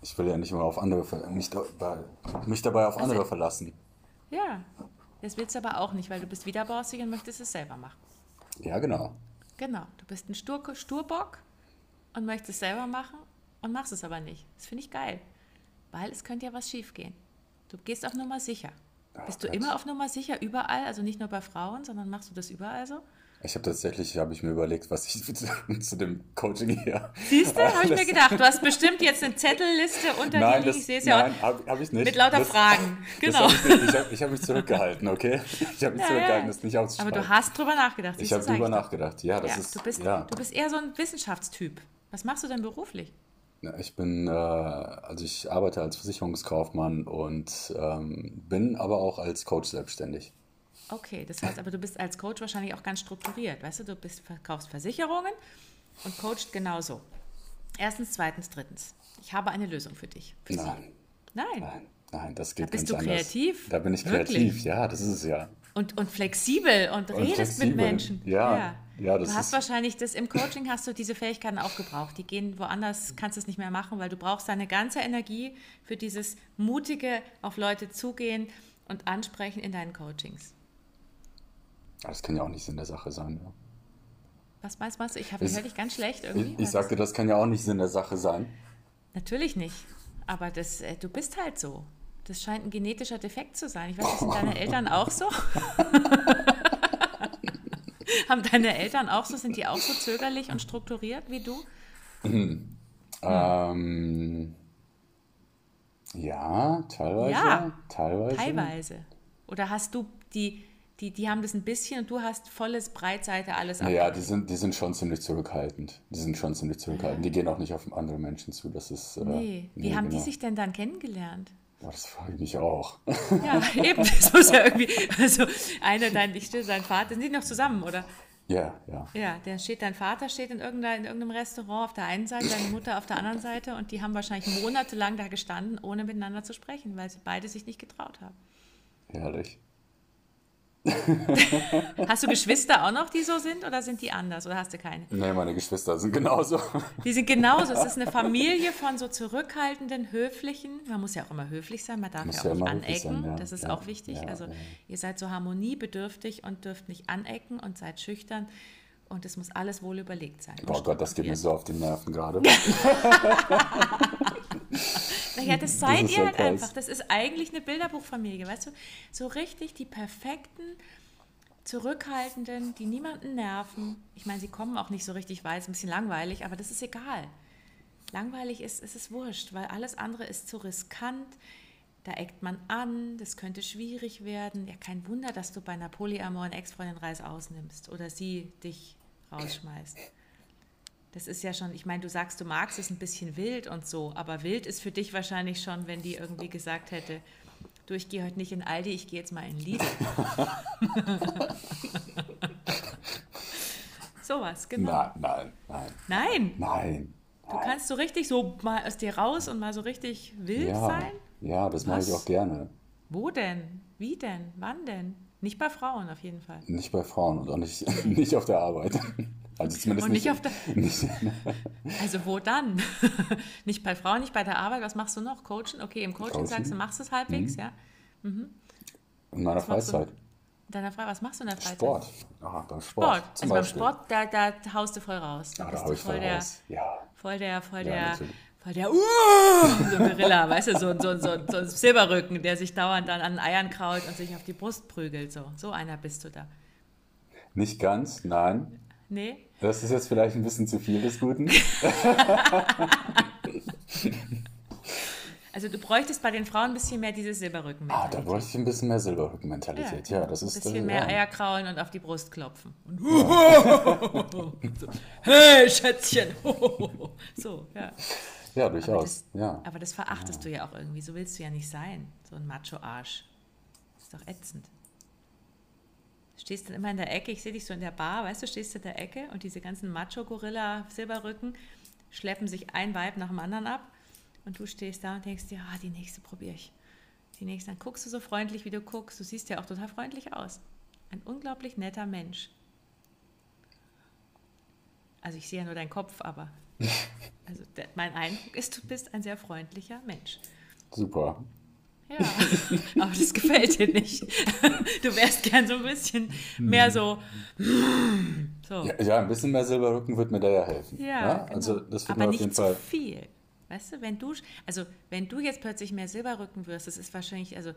[0.04, 2.04] Ich will ja nicht mal auf andere, mich, dabei,
[2.44, 3.72] mich dabei auf andere verlassen.
[4.28, 4.62] Ja,
[5.22, 7.78] das willst du aber auch nicht, weil du bist wieder bossig und möchtest es selber
[7.78, 7.96] machen.
[8.58, 9.14] Ja, genau.
[9.56, 11.38] Genau, du bist ein Stur Sturbock
[12.14, 13.18] und möchtest es selber machen
[13.62, 14.44] und machst es aber nicht.
[14.58, 15.22] Das finde ich geil,
[15.90, 17.14] weil es könnte ja was schiefgehen.
[17.70, 18.72] Du gehst auf Nummer sicher.
[19.24, 19.56] Bist du Gott.
[19.56, 22.86] immer auf Nummer sicher, überall, also nicht nur bei Frauen, sondern machst du das überall
[22.86, 23.00] so?
[23.46, 25.44] Ich habe tatsächlich, habe ich mir überlegt, was ich zu,
[25.78, 27.12] zu dem Coaching hier.
[27.28, 28.32] Siehst du, habe ich mir gedacht.
[28.32, 30.66] Du hast bestimmt jetzt eine Zettelliste unter Nein, dir liegen.
[30.68, 32.04] das, Ich sehe es ja nein, habe hab ich nicht.
[32.06, 32.98] mit lauter das, Fragen.
[33.20, 33.40] Genau.
[33.50, 35.42] Hab ich ich habe hab mich zurückgehalten, okay?
[35.44, 36.46] Ich habe mich Ja, zurückgehalten, ja.
[36.46, 37.22] das nicht Aber auszuschreiben.
[37.22, 38.20] du hast drüber nachgedacht.
[38.20, 39.22] ich habe drüber nachgedacht.
[39.22, 39.76] Ja, das Ja, ist.
[39.76, 41.80] du, bist, du bist eher so ein Wissenschaftstyp.
[42.10, 43.12] Was machst du denn beruflich?
[43.78, 49.68] Ich bin, äh, also ich arbeite als Versicherungskaufmann und ähm, bin aber auch als Coach
[49.68, 50.32] selbstständig.
[50.90, 53.62] Okay, das heißt aber, du bist als Coach wahrscheinlich auch ganz strukturiert.
[53.62, 55.32] Weißt du, du bist, verkaufst Versicherungen
[56.04, 57.00] und coachst genauso.
[57.78, 58.94] Erstens, zweitens, drittens.
[59.22, 60.34] Ich habe eine Lösung für dich.
[60.44, 60.54] Für.
[60.54, 60.92] Nein,
[61.34, 61.46] Nein.
[61.60, 61.86] nein.
[62.12, 63.28] nein, das geht da bist ganz du anders.
[63.32, 63.68] kreativ?
[63.70, 64.36] Da bin ich Wirklich?
[64.38, 65.48] kreativ, ja, das ist es ja.
[65.72, 68.22] Und, und flexibel und, redest flexibel, mit Menschen.
[68.24, 68.76] ja.
[68.96, 72.16] Ja, das du hast ist- wahrscheinlich das im Coaching hast du diese Fähigkeiten aufgebraucht.
[72.16, 75.56] Die gehen woanders, kannst du es nicht mehr machen, weil du brauchst deine ganze Energie
[75.82, 78.46] für dieses mutige auf Leute zugehen
[78.86, 80.54] und ansprechen in deinen Coachings.
[82.08, 83.40] Das kann ja auch nicht Sinn der Sache sein.
[83.42, 83.52] Ja.
[84.62, 85.20] Was meinst meinst du?
[85.20, 86.54] Ich habe höre dich ganz schlecht irgendwie.
[86.54, 88.46] Ich, ich sagte, das kann ja auch nicht Sinn der Sache sein.
[89.12, 89.74] Natürlich nicht.
[90.26, 91.84] Aber das, äh, du bist halt so.
[92.24, 93.90] Das scheint ein genetischer Defekt zu sein.
[93.90, 95.26] Ich weiß nicht, sind deine Eltern auch so?
[98.28, 99.36] Haben deine Eltern auch so?
[99.36, 101.62] Sind die auch so zögerlich und strukturiert wie du?
[103.26, 104.54] Ähm,
[106.12, 107.30] ja, teilweise.
[107.30, 108.36] Ja, teilweise.
[108.36, 109.04] Teilweise.
[109.46, 110.64] Oder hast du die,
[111.04, 114.14] die, die haben das ein bisschen und du hast volles Breitseite alles Naja, ab.
[114.14, 116.00] die sind, die sind schon ziemlich zurückhaltend.
[116.08, 117.24] Die sind schon ziemlich zurückhaltend.
[117.24, 118.70] Die gehen auch nicht auf andere Menschen zu.
[118.70, 119.18] Das ist.
[119.18, 119.70] Äh, Nee.
[119.74, 120.24] Wie haben die genau.
[120.24, 121.50] sich denn dann kennengelernt?
[121.80, 123.00] Boah, das frage ich mich auch.
[123.06, 124.02] Ja, eben.
[124.02, 124.88] Das muss ja irgendwie.
[125.20, 125.44] Also,
[125.82, 128.04] einer, dein, ich stehe, sein Vater, sind die noch zusammen, oder?
[128.48, 129.06] Ja, ja.
[129.14, 132.48] Ja, der steht, dein Vater steht in, irgendeiner, in irgendeinem Restaurant auf der einen Seite,
[132.48, 136.42] deine Mutter auf der anderen Seite und die haben wahrscheinlich monatelang da gestanden, ohne miteinander
[136.42, 138.34] zu sprechen, weil sie beide sich nicht getraut haben.
[139.08, 139.58] Herrlich.
[142.08, 144.78] Hast du Geschwister auch noch, die so sind oder sind die anders oder hast du
[144.78, 145.06] keine?
[145.10, 146.60] Nee, meine Geschwister sind genauso.
[147.04, 147.72] Die sind genauso.
[147.72, 150.80] Es ist eine Familie von so zurückhaltenden, höflichen.
[150.86, 152.72] Man muss ja auch immer höflich sein, man darf Muss ja ja auch nicht immer
[152.74, 153.22] höflich anecken.
[153.22, 153.36] sein, ja.
[153.36, 154.16] Das ist Ja, auch wichtig.
[154.16, 154.50] ja, also ja.
[154.88, 158.46] ihr seid so harmoniebedürftig und dürft nicht anecken und seid schüchtern.
[159.08, 160.56] Und es muss alles wohl überlegt sein.
[160.66, 162.42] Oh Gott, das geht mir so auf die Nerven gerade.
[165.36, 166.46] Naja, das seid ist ihr halt krass.
[166.46, 166.72] einfach.
[166.72, 168.70] Das ist eigentlich eine Bilderbuchfamilie, weißt du?
[169.12, 170.62] So richtig die perfekten,
[171.64, 173.96] zurückhaltenden, die niemanden nerven.
[174.14, 176.70] Ich meine, sie kommen auch nicht so richtig weit, ist ein bisschen langweilig, aber das
[176.70, 177.26] ist egal.
[178.12, 181.26] Langweilig ist, ist es wurscht, weil alles andere ist zu riskant.
[182.04, 184.68] Da eckt man an, das könnte schwierig werden.
[184.68, 188.96] Ja, kein Wunder, dass du bei einer polyamoren Ex-Freundin Reis ausnimmst oder sie dich
[189.32, 189.98] rausschmeißt.
[191.14, 193.86] Das ist ja schon, ich meine, du sagst, du magst es ein bisschen wild und
[193.86, 197.20] so, aber wild ist für dich wahrscheinlich schon, wenn die irgendwie gesagt hätte,
[197.86, 199.84] du, ich gehe heute nicht in Aldi, ich gehe jetzt mal in Lidl.
[204.22, 204.90] Sowas, genau.
[204.90, 207.14] Nein, nein, nein, Nein, nein.
[207.50, 210.80] du kannst so richtig so mal aus dir raus und mal so richtig wild Ja,
[210.86, 211.12] sein.
[211.42, 212.70] ja, das mache ich auch gerne.
[213.10, 213.80] Wo denn?
[213.98, 214.52] Wie denn?
[214.56, 215.14] Wann denn?
[215.42, 216.60] Nicht bei Frauen auf jeden Fall.
[216.66, 218.98] Nicht bei Frauen und auch nicht, nicht auf der Arbeit.
[219.58, 221.06] Also zumindest Und nicht auf der- nicht,
[222.02, 222.82] Also wo dann?
[223.64, 224.82] nicht bei Frauen, nicht bei der Arbeit.
[224.82, 225.44] Was machst du noch?
[225.44, 225.80] Coachen?
[225.82, 226.46] Okay, im Coaching Coachen.
[226.46, 227.72] sagst du, machst du es halbwegs, ja?
[228.22, 228.50] in
[229.32, 229.66] meiner du?
[229.66, 230.08] Freizeit.
[230.08, 231.76] In deiner Frage, was machst du in der Freizeit?
[231.78, 232.06] Sport.
[232.40, 232.82] Ah, beim Sport.
[232.82, 233.22] Sport.
[233.30, 233.78] Also beim Beispiel.
[233.82, 235.50] Sport, da, da haust du voll raus.
[235.56, 236.62] Da Ja, bist da hau du voll der, raus.
[236.68, 236.98] Ja.
[237.14, 238.34] voll der, voll Ja, der, natürlich.
[238.58, 238.94] voll der, uh,
[239.90, 243.20] so ein Gorilla, weißt du, so, so, so, so ein Silberrücken, der sich dauernd dann
[243.20, 245.30] an Eiern kraut und sich auf die Brust prügelt.
[245.32, 246.46] So, so einer bist du da.
[247.52, 248.80] Nicht ganz, nein.
[249.08, 249.36] Nee?
[249.60, 251.50] Das ist jetzt vielleicht ein bisschen zu viel des Guten.
[255.52, 257.88] Also du bräuchtest bei den Frauen ein bisschen mehr diese Silberrücken.
[257.88, 260.08] Ah, da bräuchte ich ein bisschen mehr Silberrücken-Mentalität.
[260.08, 260.54] Ja, das Ein ist.
[260.54, 261.06] bisschen äh, mehr ja.
[261.06, 262.74] Eier kraulen und auf die Brust klopfen.
[262.84, 264.88] Und so,
[265.22, 266.34] hey, Schätzchen.
[267.36, 267.92] so, ja.
[268.56, 269.24] Ja, Aber durchaus.
[269.32, 269.60] das, ja.
[269.64, 271.00] aber das verachtest du ja auch irgendwie.
[271.00, 272.08] So willst du ja nicht sein.
[272.28, 273.24] So ein Macho-Arsch.
[274.00, 274.66] Ist doch ätzend.
[276.44, 278.42] Du stehst dann immer in der Ecke, ich sehe dich so in der Bar, weißt
[278.42, 281.54] du, stehst in der Ecke und diese ganzen Macho-Gorilla-Silberrücken
[282.10, 283.90] schleppen sich ein Weib nach dem anderen ab
[284.44, 286.70] und du stehst da und denkst dir, ah, die nächste probiere ich.
[287.40, 289.18] Die nächste, dann guckst du so freundlich, wie du guckst.
[289.18, 290.60] Du siehst ja auch total freundlich aus.
[291.10, 292.50] Ein unglaublich netter Mensch.
[295.22, 296.50] Also ich sehe ja nur deinen Kopf, aber
[297.46, 297.62] also
[297.94, 300.38] mein Eindruck ist, du bist ein sehr freundlicher Mensch.
[300.90, 301.42] Super.
[302.08, 302.18] Ja,
[303.02, 304.22] aber das gefällt dir nicht.
[305.02, 307.18] Du wärst gern so ein bisschen mehr so.
[308.68, 308.84] so.
[308.86, 310.98] Ja, ja, ein bisschen mehr Silberrücken wird mir da ja helfen.
[311.00, 311.54] Ja, genau.
[311.54, 312.74] Also das wird aber mir auf jeden Fall.
[312.74, 313.26] viel.
[313.68, 314.34] Weißt du, wenn du,
[314.66, 317.72] also wenn du jetzt plötzlich mehr Silberrücken wirst, das ist wahrscheinlich, also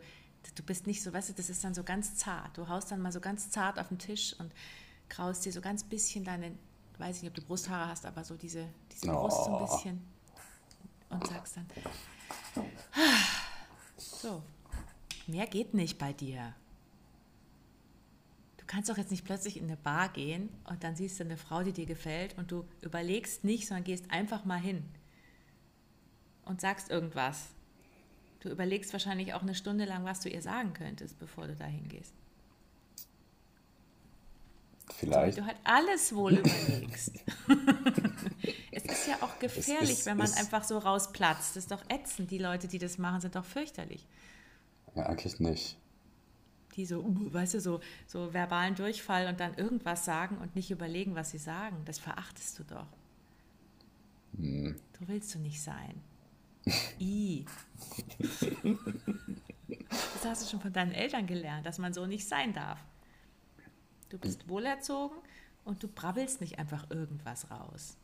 [0.54, 2.56] du bist nicht so, weißt du, das ist dann so ganz zart.
[2.56, 4.52] Du haust dann mal so ganz zart auf den Tisch und
[5.08, 6.52] kraust dir so ganz bisschen deine,
[6.98, 9.66] weiß ich nicht, ob du Brusthaare hast, aber so diese, diese Brust so ein Oh.
[9.76, 10.00] bisschen
[11.10, 11.66] und sagst dann,
[12.56, 12.60] "Ah,
[13.98, 14.42] so,
[15.26, 16.54] mehr geht nicht bei dir.
[18.56, 21.36] Du kannst doch jetzt nicht plötzlich in eine Bar gehen und dann siehst du eine
[21.36, 24.84] Frau, die dir gefällt und du überlegst nicht, sondern gehst einfach mal hin
[26.44, 27.48] und sagst irgendwas.
[28.40, 31.64] Du überlegst wahrscheinlich auch eine Stunde lang, was du ihr sagen könntest, bevor du da
[31.64, 32.12] hingehst.
[34.94, 35.38] Vielleicht.
[35.38, 37.12] Du halt alles wohl überlegst.
[38.88, 41.56] es ist ja auch gefährlich, ist, wenn man einfach so rausplatzt.
[41.56, 42.30] Das ist doch ätzend.
[42.30, 44.06] Die Leute, die das machen, sind doch fürchterlich.
[44.94, 45.78] Ja, eigentlich nicht.
[46.74, 50.70] Die so, uh, weißt du, so, so verbalen Durchfall und dann irgendwas sagen und nicht
[50.70, 51.82] überlegen, was sie sagen.
[51.84, 52.86] Das verachtest du doch.
[54.36, 54.76] Hm.
[54.98, 56.00] So willst du nicht sein.
[57.00, 57.44] I.
[59.90, 62.78] Das hast du schon von deinen Eltern gelernt, dass man so nicht sein darf.
[64.08, 65.18] Du bist wohlerzogen
[65.64, 67.96] und du brabbelst nicht einfach irgendwas raus,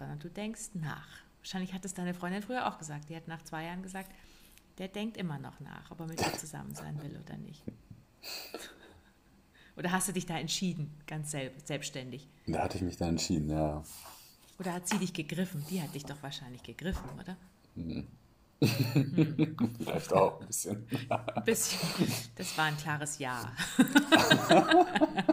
[0.00, 1.08] sondern du denkst nach.
[1.40, 3.10] Wahrscheinlich hat es deine Freundin früher auch gesagt.
[3.10, 4.10] Die hat nach zwei Jahren gesagt,
[4.78, 7.62] der denkt immer noch nach, ob er mit dir zusammen sein will oder nicht.
[9.76, 12.28] Oder hast du dich da entschieden, ganz selbstständig?
[12.46, 13.82] Da hatte ich mich da entschieden, ja.
[14.58, 15.64] Oder hat sie dich gegriffen?
[15.70, 17.36] Die hat dich doch wahrscheinlich gegriffen, oder?
[17.74, 18.06] Hm.
[18.62, 19.76] Hm.
[19.78, 20.86] Vielleicht auch ein bisschen.
[21.08, 22.12] Ein bisschen.
[22.36, 23.52] Das war ein klares Ja.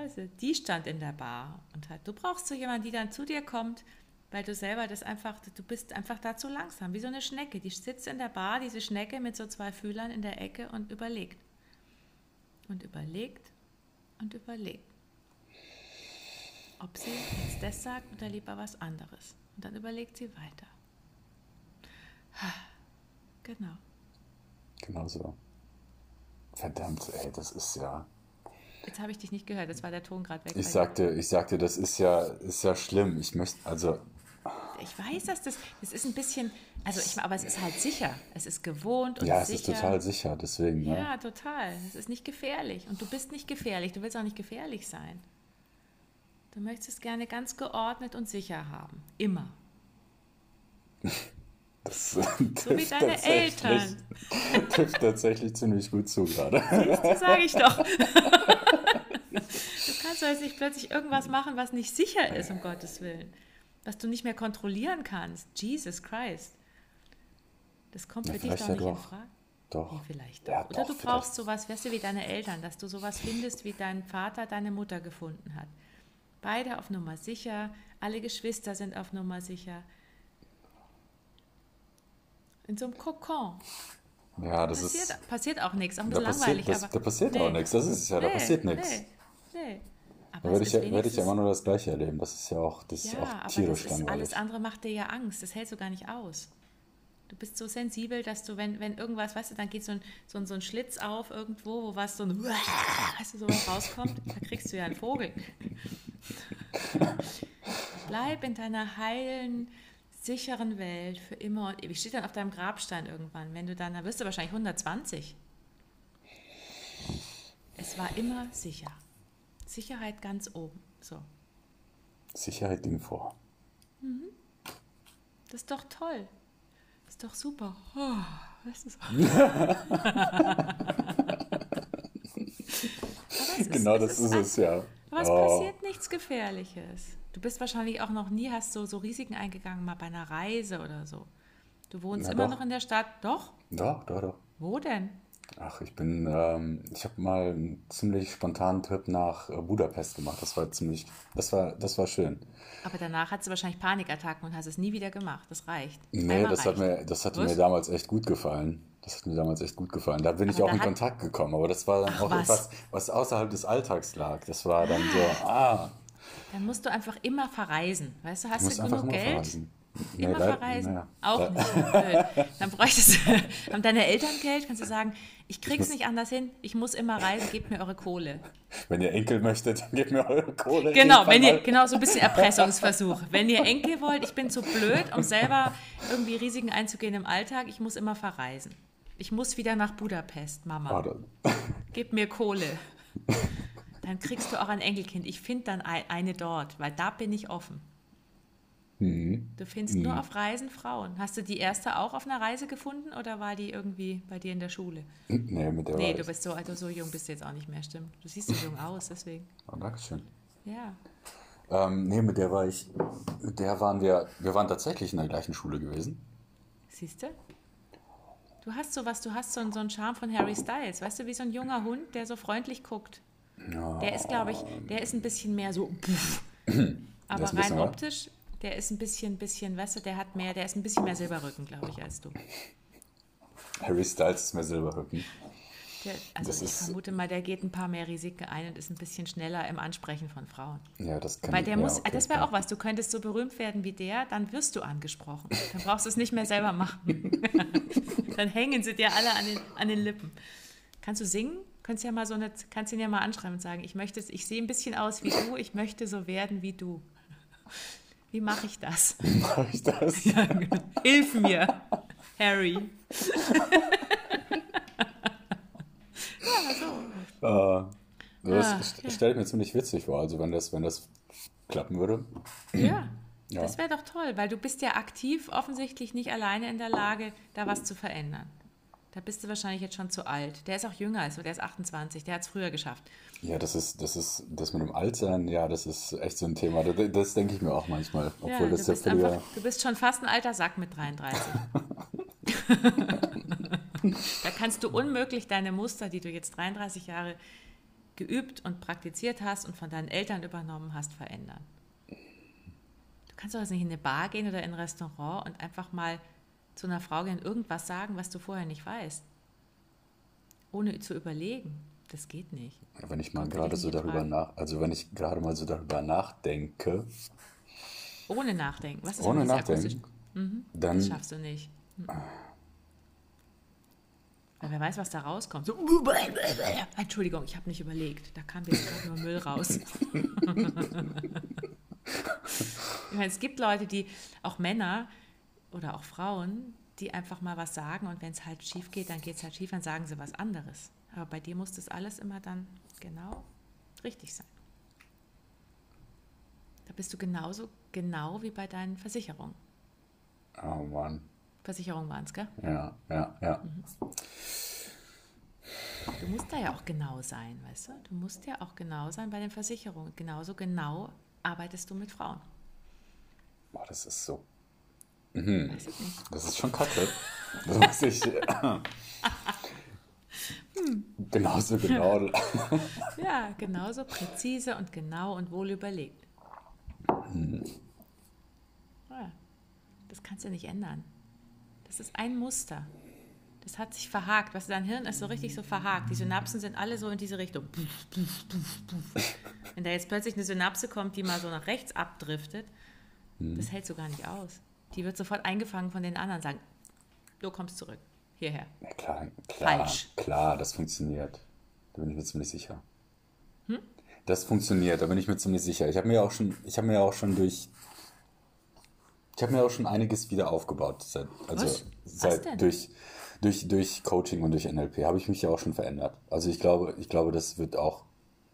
[0.00, 3.26] Also, die stand in der Bar und hat, du brauchst so jemanden, die dann zu
[3.26, 3.84] dir kommt,
[4.30, 7.60] weil du selber das einfach, du bist einfach da zu langsam, wie so eine Schnecke.
[7.60, 10.90] Die sitzt in der Bar, diese Schnecke mit so zwei Fühlern in der Ecke und
[10.90, 11.38] überlegt.
[12.68, 13.52] Und überlegt
[14.20, 14.88] und überlegt.
[16.78, 19.34] Ob sie jetzt das sagt oder lieber was anderes.
[19.56, 20.66] Und dann überlegt sie weiter.
[23.42, 23.76] Genau.
[24.80, 25.36] Genau so.
[26.54, 28.06] Verdammt, ey, das ist ja.
[28.86, 30.52] Jetzt habe ich dich nicht gehört, das war der Ton gerade weg.
[30.56, 33.18] Ich sagte, ich sagte, das ist ja, ist ja schlimm.
[33.20, 33.98] Ich möchte, also
[34.80, 36.50] ich weiß, dass das, das ist ein bisschen,
[36.84, 38.14] also ich, aber es ist halt sicher.
[38.34, 39.52] Es ist gewohnt und ja, sicher.
[39.52, 40.82] Ja, es ist total sicher, deswegen.
[40.84, 41.72] Ja, ja, total.
[41.88, 42.86] Es ist nicht gefährlich.
[42.88, 43.92] Und du bist nicht gefährlich.
[43.92, 45.20] Du willst auch nicht gefährlich sein.
[46.52, 49.02] Du möchtest es gerne ganz geordnet und sicher haben.
[49.18, 49.48] Immer.
[51.84, 53.96] Das so wie deine Eltern.
[54.68, 56.62] Trifft tatsächlich ziemlich gut zu gerade.
[57.02, 57.84] Das sage ich doch.
[59.30, 63.32] Du kannst doch jetzt nicht plötzlich irgendwas machen, was nicht sicher ist, um Gottes Willen
[63.84, 65.48] was du nicht mehr kontrollieren kannst.
[65.60, 66.56] Jesus Christ.
[67.92, 69.30] Das kommt ja, für dich doch nicht ja in Frage.
[69.70, 69.92] Doch.
[69.92, 70.52] Ja, vielleicht doch.
[70.52, 73.64] Ja, Oder doch, du brauchst sowas, weißt du, wie deine Eltern, dass du sowas findest,
[73.64, 75.68] wie dein Vater deine Mutter gefunden hat.
[76.42, 79.82] Beide auf Nummer sicher, alle Geschwister sind auf Nummer sicher.
[82.70, 83.54] In so einem Kokon.
[84.40, 85.28] Ja, das passiert, ist.
[85.28, 86.66] Passiert auch nichts, auch ein bisschen langweilig.
[86.66, 87.40] Das, aber, da passiert nee.
[87.40, 88.90] auch nichts, das ist es ja, da passiert nichts.
[88.90, 89.06] Nee,
[89.54, 89.80] nee.
[90.30, 92.18] Aber da werde ich, ja, werd ich ja immer nur das Gleiche erleben.
[92.18, 94.92] Das ist ja auch, das ja, ist auch tierisch aber ist, Alles andere macht dir
[94.92, 95.42] ja Angst.
[95.42, 96.48] Das hältst du gar nicht aus.
[97.26, 100.02] Du bist so sensibel, dass du, wenn, wenn irgendwas, weißt du, dann geht so ein,
[100.28, 102.40] so, ein, so ein Schlitz auf irgendwo, wo was so ein,
[103.18, 105.32] weißt du, so rauskommt, da kriegst du ja einen Vogel.
[108.06, 109.66] Bleib in deiner heilen,
[110.20, 111.98] sicheren Welt für immer und ewig.
[111.98, 113.54] Steht dann auf deinem Grabstein irgendwann.
[113.54, 115.34] Wenn du dann, dann wirst du wahrscheinlich 120.
[117.76, 118.92] Es war immer sicher.
[119.66, 120.80] Sicherheit ganz oben.
[121.00, 121.22] So.
[122.34, 123.34] Sicherheit ging vor.
[124.02, 124.24] Mhm.
[125.46, 126.28] Das ist doch toll.
[127.06, 127.74] Das ist doch super.
[127.96, 128.16] Oh,
[128.64, 128.98] das ist
[133.72, 134.84] genau das ist, es, ja.
[135.10, 135.46] Aber es oh.
[135.46, 137.16] passiert nichts Gefährliches.
[137.32, 140.80] Du bist wahrscheinlich auch noch nie, hast so, so Risiken eingegangen, mal bei einer Reise
[140.80, 141.26] oder so.
[141.90, 142.56] Du wohnst Na immer doch.
[142.56, 143.06] noch in der Stadt.
[143.22, 143.52] Doch?
[143.70, 144.34] Doch, doch, doch.
[144.58, 145.10] Wo denn?
[145.58, 150.38] Ach, ich bin, ähm, ich habe mal einen ziemlich spontanen Trip nach äh, Budapest gemacht.
[150.40, 152.38] Das war ziemlich, das war, das war schön.
[152.84, 155.44] Aber danach hat du wahrscheinlich Panikattacken und hast es nie wieder gemacht.
[155.48, 156.00] Das reicht.
[156.12, 156.68] Nee, Einmal das reicht.
[156.68, 158.84] hat mir, das hat mir damals echt gut gefallen.
[159.02, 160.22] Das hat mir damals echt gut gefallen.
[160.22, 162.42] Da bin aber ich auch in Kontakt gekommen, aber das war dann Ach, auch was?
[162.42, 164.44] etwas, was außerhalb des Alltags lag.
[164.44, 165.90] Das war dann so, ah.
[166.52, 168.14] Dann musst du einfach immer verreisen.
[168.22, 169.24] Weißt du, hast du genug Geld?
[169.24, 169.70] Verreisen.
[170.18, 170.94] Immer nee, verreisen?
[170.94, 171.00] Nee.
[171.20, 171.74] Auch nicht.
[171.74, 172.46] Blöd.
[172.58, 174.66] Dann bräuchtest du, haben deine Eltern Geld?
[174.66, 175.14] Kannst du sagen,
[175.48, 178.38] ich krieg's nicht anders hin, ich muss immer reisen, gebt mir eure Kohle.
[178.88, 180.92] Wenn ihr Enkel möchtet, gebt mir eure Kohle.
[180.92, 183.20] Genau, wenn ihr, genau, so ein bisschen Erpressungsversuch.
[183.30, 185.72] Wenn ihr Enkel wollt, ich bin zu blöd, um selber
[186.08, 188.72] irgendwie Risiken einzugehen im Alltag, ich muss immer verreisen.
[189.18, 191.04] Ich muss wieder nach Budapest, Mama.
[191.44, 191.50] Oh,
[191.92, 192.78] Gib mir Kohle.
[194.10, 195.24] Dann kriegst du auch ein Enkelkind.
[195.24, 197.80] Ich finde dann eine dort, weil da bin ich offen.
[198.98, 199.48] Mhm.
[199.56, 200.02] Du findest mhm.
[200.02, 201.16] nur auf Reisen Frauen.
[201.16, 204.52] Hast du die erste auch auf einer Reise gefunden oder war die irgendwie bei dir
[204.52, 205.04] in der Schule?
[205.28, 207.68] Nee, mit der Nee, du bist so, also so jung bist du jetzt auch nicht
[207.68, 208.12] mehr, stimmt.
[208.20, 209.46] Du siehst so jung aus, deswegen.
[209.68, 210.22] Oh, Dankeschön.
[210.64, 210.92] Ja.
[211.70, 212.90] Ähm, nee, mit der war ich,
[213.42, 216.20] mit der waren wir, wir waren tatsächlich in der gleichen Schule gewesen.
[216.88, 217.28] Siehst du?
[218.64, 221.26] Du hast so was, du hast so, so einen Charme von Harry Styles, weißt du,
[221.26, 223.22] wie so ein junger Hund, der so freundlich guckt.
[223.72, 223.98] Ja.
[223.98, 225.90] Der ist, glaube ich, der ist ein bisschen mehr so,
[227.28, 228.28] aber rein optisch
[228.62, 231.16] der ist ein bisschen, bisschen, weißt du, der hat mehr, der ist ein bisschen mehr
[231.16, 232.30] Silberrücken, glaube ich, als du.
[233.80, 235.24] Harry Styles ist mehr Silberrücken.
[236.04, 238.90] Der, also das ich vermute mal, der geht ein paar mehr Risiken ein und ist
[238.90, 240.80] ein bisschen schneller im Ansprechen von Frauen.
[240.98, 242.66] Ja, das kann Weil der ja, muss, okay, das wäre auch was.
[242.66, 245.50] Du könntest so berühmt werden wie der, dann wirst du angesprochen.
[245.72, 246.98] Dann brauchst du es nicht mehr selber machen.
[248.36, 250.32] dann hängen sie dir alle an den, an den Lippen.
[251.02, 251.58] Kannst du singen?
[251.90, 254.46] Kannst ja mal so eine, kannst ihn ja mal anschreiben und sagen, ich möchte, ich
[254.46, 257.02] sehe ein bisschen aus wie du, ich möchte so werden wie du.
[258.30, 259.16] Wie mache ich das?
[259.22, 260.24] Wie mache ich das?
[260.24, 260.76] Ja, genau.
[261.02, 261.80] Hilf mir,
[262.38, 262.74] Harry.
[266.40, 266.86] ja, so.
[267.48, 267.84] Äh,
[268.44, 271.08] das ah, stelle ich mir ziemlich witzig vor, also wenn das, wenn das
[271.66, 272.24] klappen würde.
[272.72, 273.08] Ja,
[273.48, 273.62] ja.
[273.62, 277.32] das wäre doch toll, weil du bist ja aktiv offensichtlich nicht alleine in der Lage,
[277.54, 278.48] da was zu verändern.
[279.12, 280.66] Da bist du wahrscheinlich jetzt schon zu alt.
[280.68, 283.02] Der ist auch jünger als du, der ist 28, der hat es früher geschafft.
[283.42, 286.54] Ja, das ist, das ist, das mit dem Altsein, ja, das ist echt so ein
[286.54, 286.84] Thema.
[286.84, 288.32] Das, das denke ich mir auch manchmal.
[288.40, 291.40] Obwohl ja, das du, bist einfach, du bist schon fast ein alter Sack mit 33.
[294.44, 297.34] da kannst du unmöglich deine Muster, die du jetzt 33 Jahre
[298.14, 301.64] geübt und praktiziert hast und von deinen Eltern übernommen hast, verändern.
[302.08, 305.92] Du kannst doch jetzt nicht in eine Bar gehen oder in ein Restaurant und einfach
[305.92, 306.20] mal
[306.80, 309.22] zu einer Frau gehen, irgendwas sagen, was du vorher nicht weißt.
[310.72, 311.78] Ohne zu überlegen.
[312.08, 312.80] Das geht nicht.
[313.06, 317.04] Wenn ich mal gerade so darüber nach, also wenn ich gerade mal so darüber nachdenke.
[318.28, 319.06] Ohne nachdenken.
[319.06, 320.02] Was ist ohne nachdenken.
[320.32, 320.64] Mhm.
[320.72, 321.70] Dann, das schaffst du nicht.
[321.98, 322.06] Mhm.
[324.60, 325.66] Weil wer weiß, was da rauskommt.
[325.66, 325.76] So,
[326.96, 328.34] Entschuldigung, ich habe nicht überlegt.
[328.36, 329.68] Da kam jetzt gerade nur Müll raus.
[330.12, 330.26] ich
[333.12, 334.06] meine, es gibt Leute, die,
[334.42, 335.08] auch Männer,
[335.72, 339.20] oder auch Frauen, die einfach mal was sagen und wenn es halt schief geht, dann
[339.20, 340.90] geht es halt schief, dann sagen sie was anderes.
[341.14, 342.66] Aber bei dir muss das alles immer dann
[343.00, 343.44] genau
[344.04, 344.46] richtig sein.
[346.86, 349.54] Da bist du genauso genau wie bei deinen Versicherungen.
[350.62, 351.20] Oh Mann.
[351.62, 352.48] Versicherungen waren es, gell?
[352.62, 353.62] Ja, ja, ja.
[353.62, 353.84] Mhm.
[356.20, 357.92] Du musst da ja auch genau sein, weißt du?
[358.08, 360.12] Du musst ja auch genau sein bei den Versicherungen.
[360.16, 361.10] Genauso genau
[361.42, 362.40] arbeitest du mit Frauen.
[363.72, 364.44] Boah, das ist so
[365.32, 365.76] Mhm.
[366.30, 367.08] Das ist schon kacke.
[367.66, 368.20] Das muss ich.
[371.30, 372.26] genauso genau.
[373.16, 376.26] ja, genauso präzise und genau und wohl überlegt.
[377.32, 377.64] Mhm.
[379.08, 379.30] Ja,
[380.08, 381.04] das kannst du nicht ändern.
[381.84, 382.86] Das ist ein Muster.
[383.62, 384.54] Das hat sich verhakt.
[384.54, 386.10] Was dein Hirn ist so richtig so verhakt.
[386.10, 387.68] Die Synapsen sind alle so in diese Richtung.
[389.74, 392.66] Wenn da jetzt plötzlich eine Synapse kommt, die mal so nach rechts abdriftet,
[393.38, 393.56] mhm.
[393.56, 394.60] das hältst du gar nicht aus.
[394.94, 396.58] Die wird sofort eingefangen von den anderen, sagen,
[397.40, 397.98] du kommst zurück,
[398.38, 398.66] hierher.
[398.80, 400.08] Ja, klar, klar, Falsch.
[400.16, 401.40] klar, das funktioniert.
[401.92, 402.82] Da bin ich mir ziemlich sicher.
[403.66, 403.78] Hm?
[404.26, 405.88] Das funktioniert, da bin ich mir ziemlich sicher.
[405.88, 407.68] Ich habe mir auch schon, ich habe mir auch schon durch,
[409.36, 411.02] ich habe mir auch schon einiges wieder aufgebaut.
[411.02, 411.84] Seit, also Was?
[412.04, 412.88] seit Was durch,
[413.40, 416.16] durch, durch Coaching und durch NLP habe ich mich ja auch schon verändert.
[416.30, 418.04] Also ich glaube, ich glaube, das wird auch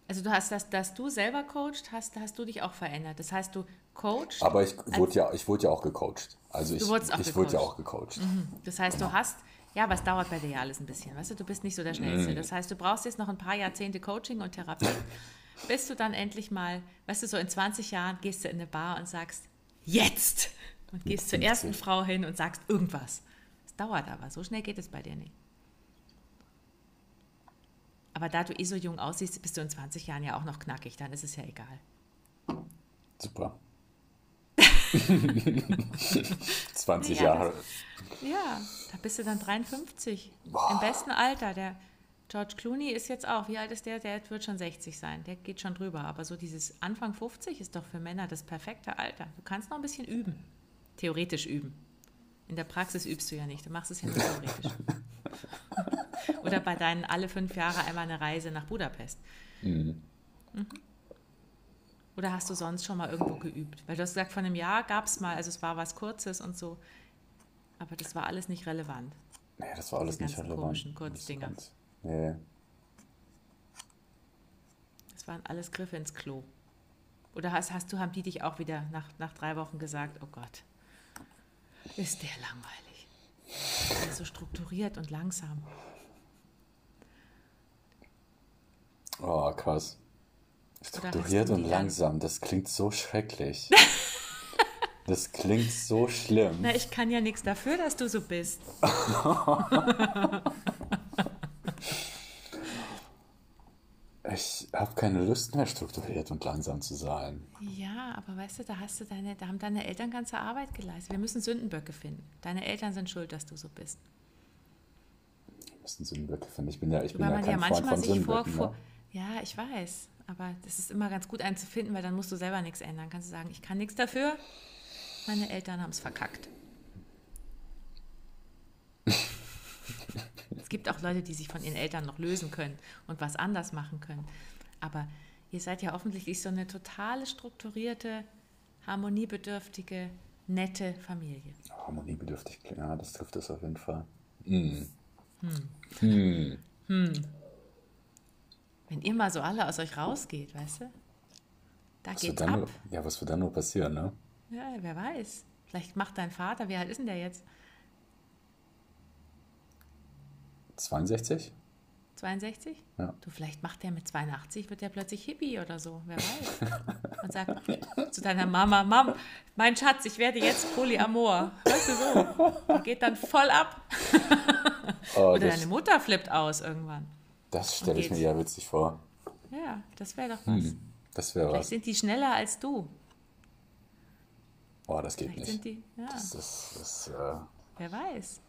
[0.09, 3.19] also du hast das, dass du selber coacht, hast, hast du dich auch verändert.
[3.19, 3.65] Das heißt, du
[3.95, 4.43] coachst.
[4.43, 6.37] Aber ich wurde ja, ich wurde ja auch gecoacht.
[6.51, 8.19] Also ich, ich wurde ja auch gecoacht.
[8.19, 8.49] Mhm.
[8.65, 9.11] Das heißt, genau.
[9.11, 9.37] du hast,
[9.75, 11.75] ja, aber es dauert bei dir ja alles ein bisschen, weißt du, du bist nicht
[11.75, 12.31] so der Schnellste.
[12.31, 12.37] Mhm.
[12.37, 14.87] Das heißt, du brauchst jetzt noch ein paar Jahrzehnte Coaching und Therapie,
[15.69, 18.67] bis du dann endlich mal, weißt du, so in 20 Jahren gehst du in eine
[18.67, 19.45] Bar und sagst,
[19.85, 20.51] jetzt!
[20.93, 23.23] Und gehst zur ersten Frau hin und sagst irgendwas.
[23.67, 25.33] Es dauert aber, so schnell geht es bei dir nicht.
[28.17, 30.59] Aber da du eh so jung aussiehst, bist du in 20 Jahren ja auch noch
[30.59, 31.79] knackig, dann ist es ja egal.
[33.21, 33.59] Super.
[36.73, 37.53] 20 naja, Jahre.
[37.53, 38.59] Das, ja,
[38.91, 40.33] da bist du dann 53.
[40.47, 40.71] Boah.
[40.73, 41.53] Im besten Alter.
[41.53, 41.77] Der
[42.29, 43.99] George Clooney ist jetzt auch, wie alt ist der?
[43.99, 45.23] Der wird schon 60 sein.
[45.25, 46.01] Der geht schon drüber.
[46.05, 49.27] Aber so dieses Anfang 50 ist doch für Männer das perfekte Alter.
[49.37, 50.43] Du kannst noch ein bisschen üben.
[50.97, 51.75] Theoretisch üben.
[52.49, 53.67] In der Praxis übst du ja nicht.
[53.67, 54.73] Du machst es ja nur theoretisch.
[56.43, 59.19] Oder bei deinen alle fünf Jahre einmal eine Reise nach Budapest.
[59.63, 60.03] Mhm.
[60.53, 60.67] Mhm.
[62.17, 63.83] Oder hast du sonst schon mal irgendwo geübt?
[63.87, 66.41] Weil du hast gesagt, vor einem Jahr gab es mal, also es war was Kurzes
[66.41, 66.79] und so,
[67.79, 69.15] aber das war alles nicht relevant.
[69.59, 70.61] Nee, das war alles nicht relevant.
[70.61, 71.53] komischen Kurzdinger.
[72.03, 72.35] Nee.
[75.13, 76.43] Das waren alles Griffe ins Klo.
[77.35, 80.29] Oder hast, hast du, haben die dich auch wieder nach, nach drei Wochen gesagt, oh
[80.33, 80.63] Gott,
[81.97, 83.09] ist der langweilig.
[83.91, 85.63] Der ist so strukturiert und langsam.
[89.21, 89.99] Oh, krass.
[90.83, 93.71] Strukturiert und langsam, das klingt so schrecklich.
[95.07, 96.59] das klingt so schlimm.
[96.61, 98.61] Na, ich kann ja nichts dafür, dass du so bist.
[104.35, 107.43] ich habe keine Lust mehr, strukturiert und langsam zu sein.
[107.61, 111.11] Ja, aber weißt du, da hast du deine, da haben deine Eltern ganze Arbeit geleistet.
[111.11, 112.23] Wir müssen Sündenböcke finden.
[112.43, 113.99] Deine Eltern sind schuld, dass du so bist.
[115.83, 116.81] Das sind Sündenböcke, finde ich.
[116.81, 118.53] Bin ja, ich bin Weil ja man kein ja manchmal Freund von sich Sündenböcken.
[118.53, 118.77] vor, Ne?
[119.13, 120.09] Ja, ich weiß.
[120.27, 122.81] Aber das ist immer ganz gut, einen zu finden, weil dann musst du selber nichts
[122.81, 123.09] ändern.
[123.11, 124.37] Kannst du sagen, ich kann nichts dafür.
[125.27, 126.49] Meine Eltern haben es verkackt.
[130.57, 133.73] es gibt auch Leute, die sich von ihren Eltern noch lösen können und was anders
[133.73, 134.27] machen können.
[134.81, 135.07] Aber
[135.51, 138.25] ihr seid ja offensichtlich so eine totale strukturierte,
[138.87, 140.11] harmoniebedürftige,
[140.49, 141.55] nette Familie.
[141.71, 144.05] Harmoniebedürftig, ja, das trifft es auf jeden Fall.
[144.45, 144.83] Mm.
[148.89, 150.91] Wenn ihr mal so alle aus euch rausgeht, weißt du?
[152.03, 152.57] Da Was geht's dann ab.
[152.61, 154.13] nur, ja, was wird dann nur passieren, ne?
[154.51, 155.45] Ja, wer weiß.
[155.67, 157.45] Vielleicht macht dein Vater, wie alt ist denn der jetzt?
[160.77, 161.53] 62?
[162.17, 162.77] 62?
[162.99, 163.15] Ja.
[163.21, 166.61] Du, vielleicht macht der mit 82, wird der plötzlich Hippie oder so, wer weiß.
[167.23, 167.63] Und sagt
[168.15, 169.15] zu deiner Mama, Mom,
[169.57, 171.51] mein Schatz, ich werde jetzt Polyamor.
[171.65, 172.63] Weißt du so?
[172.69, 173.83] Der geht dann voll ab.
[175.17, 177.07] Oh, Oder deine Mutter flippt aus irgendwann.
[177.51, 179.01] Das stelle ich mir ja witzig vor.
[179.51, 180.65] Ja, das wäre doch was.
[180.65, 180.81] Hm,
[181.15, 181.69] das wäre Vielleicht was.
[181.69, 182.89] sind die schneller als du.
[184.89, 185.63] Oh, das geht Vielleicht nicht.
[185.63, 187.37] sind die, ja, Das, das, das, äh,
[187.79, 188.41] wer weiß.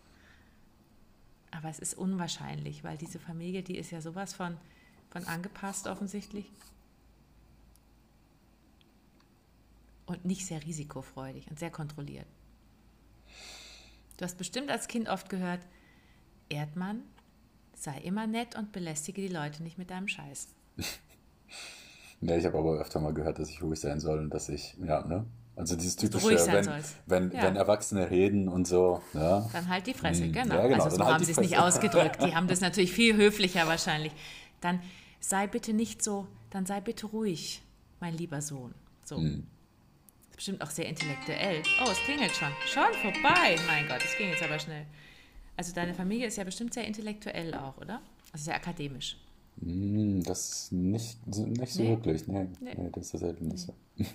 [1.51, 4.57] Aber es ist unwahrscheinlich, weil diese Familie, die ist ja sowas von,
[5.09, 6.51] von angepasst offensichtlich.
[10.05, 12.27] Und nicht sehr risikofreudig und sehr kontrolliert.
[14.17, 15.59] Du hast bestimmt als Kind oft gehört,
[16.49, 17.03] Erdmann,
[17.77, 20.47] sei immer nett und belästige die Leute nicht mit deinem Scheiß.
[22.21, 24.75] ja, ich habe aber öfter mal gehört, dass ich ruhig sein soll und dass ich,
[24.83, 25.25] ja, ne?
[25.55, 26.69] Also dieses typische, wenn,
[27.07, 27.43] wenn, Ja.
[27.43, 29.49] wenn Erwachsene reden und so, ja.
[29.51, 30.55] Dann halt die Fresse, Hm, genau.
[30.55, 32.21] ja, genau, Also so halt haben sie es nicht ausgedrückt.
[32.23, 34.11] Die haben das natürlich viel höflicher wahrscheinlich.
[34.61, 34.81] Dann
[35.19, 37.63] sei bitte nicht so, dann sei bitte ruhig,
[37.99, 38.75] mein lieber Sohn.
[39.03, 39.17] So.
[39.17, 39.47] Hm.
[39.47, 41.63] Das ist bestimmt auch sehr intellektuell.
[41.83, 42.49] Oh, es klingelt schon.
[42.67, 43.55] Schon vorbei.
[43.65, 44.85] Mein Gott, es ging jetzt aber schnell.
[45.57, 48.01] Also deine Familie ist ja bestimmt sehr intellektuell auch, oder?
[48.31, 49.17] Also sehr akademisch.
[49.59, 51.89] Hm, Das ist nicht, so- nicht so Nee?
[51.89, 52.47] wirklich, nee.
[52.61, 52.75] Nee.
[52.77, 52.89] nee.
[52.91, 53.73] das ist selten nicht so.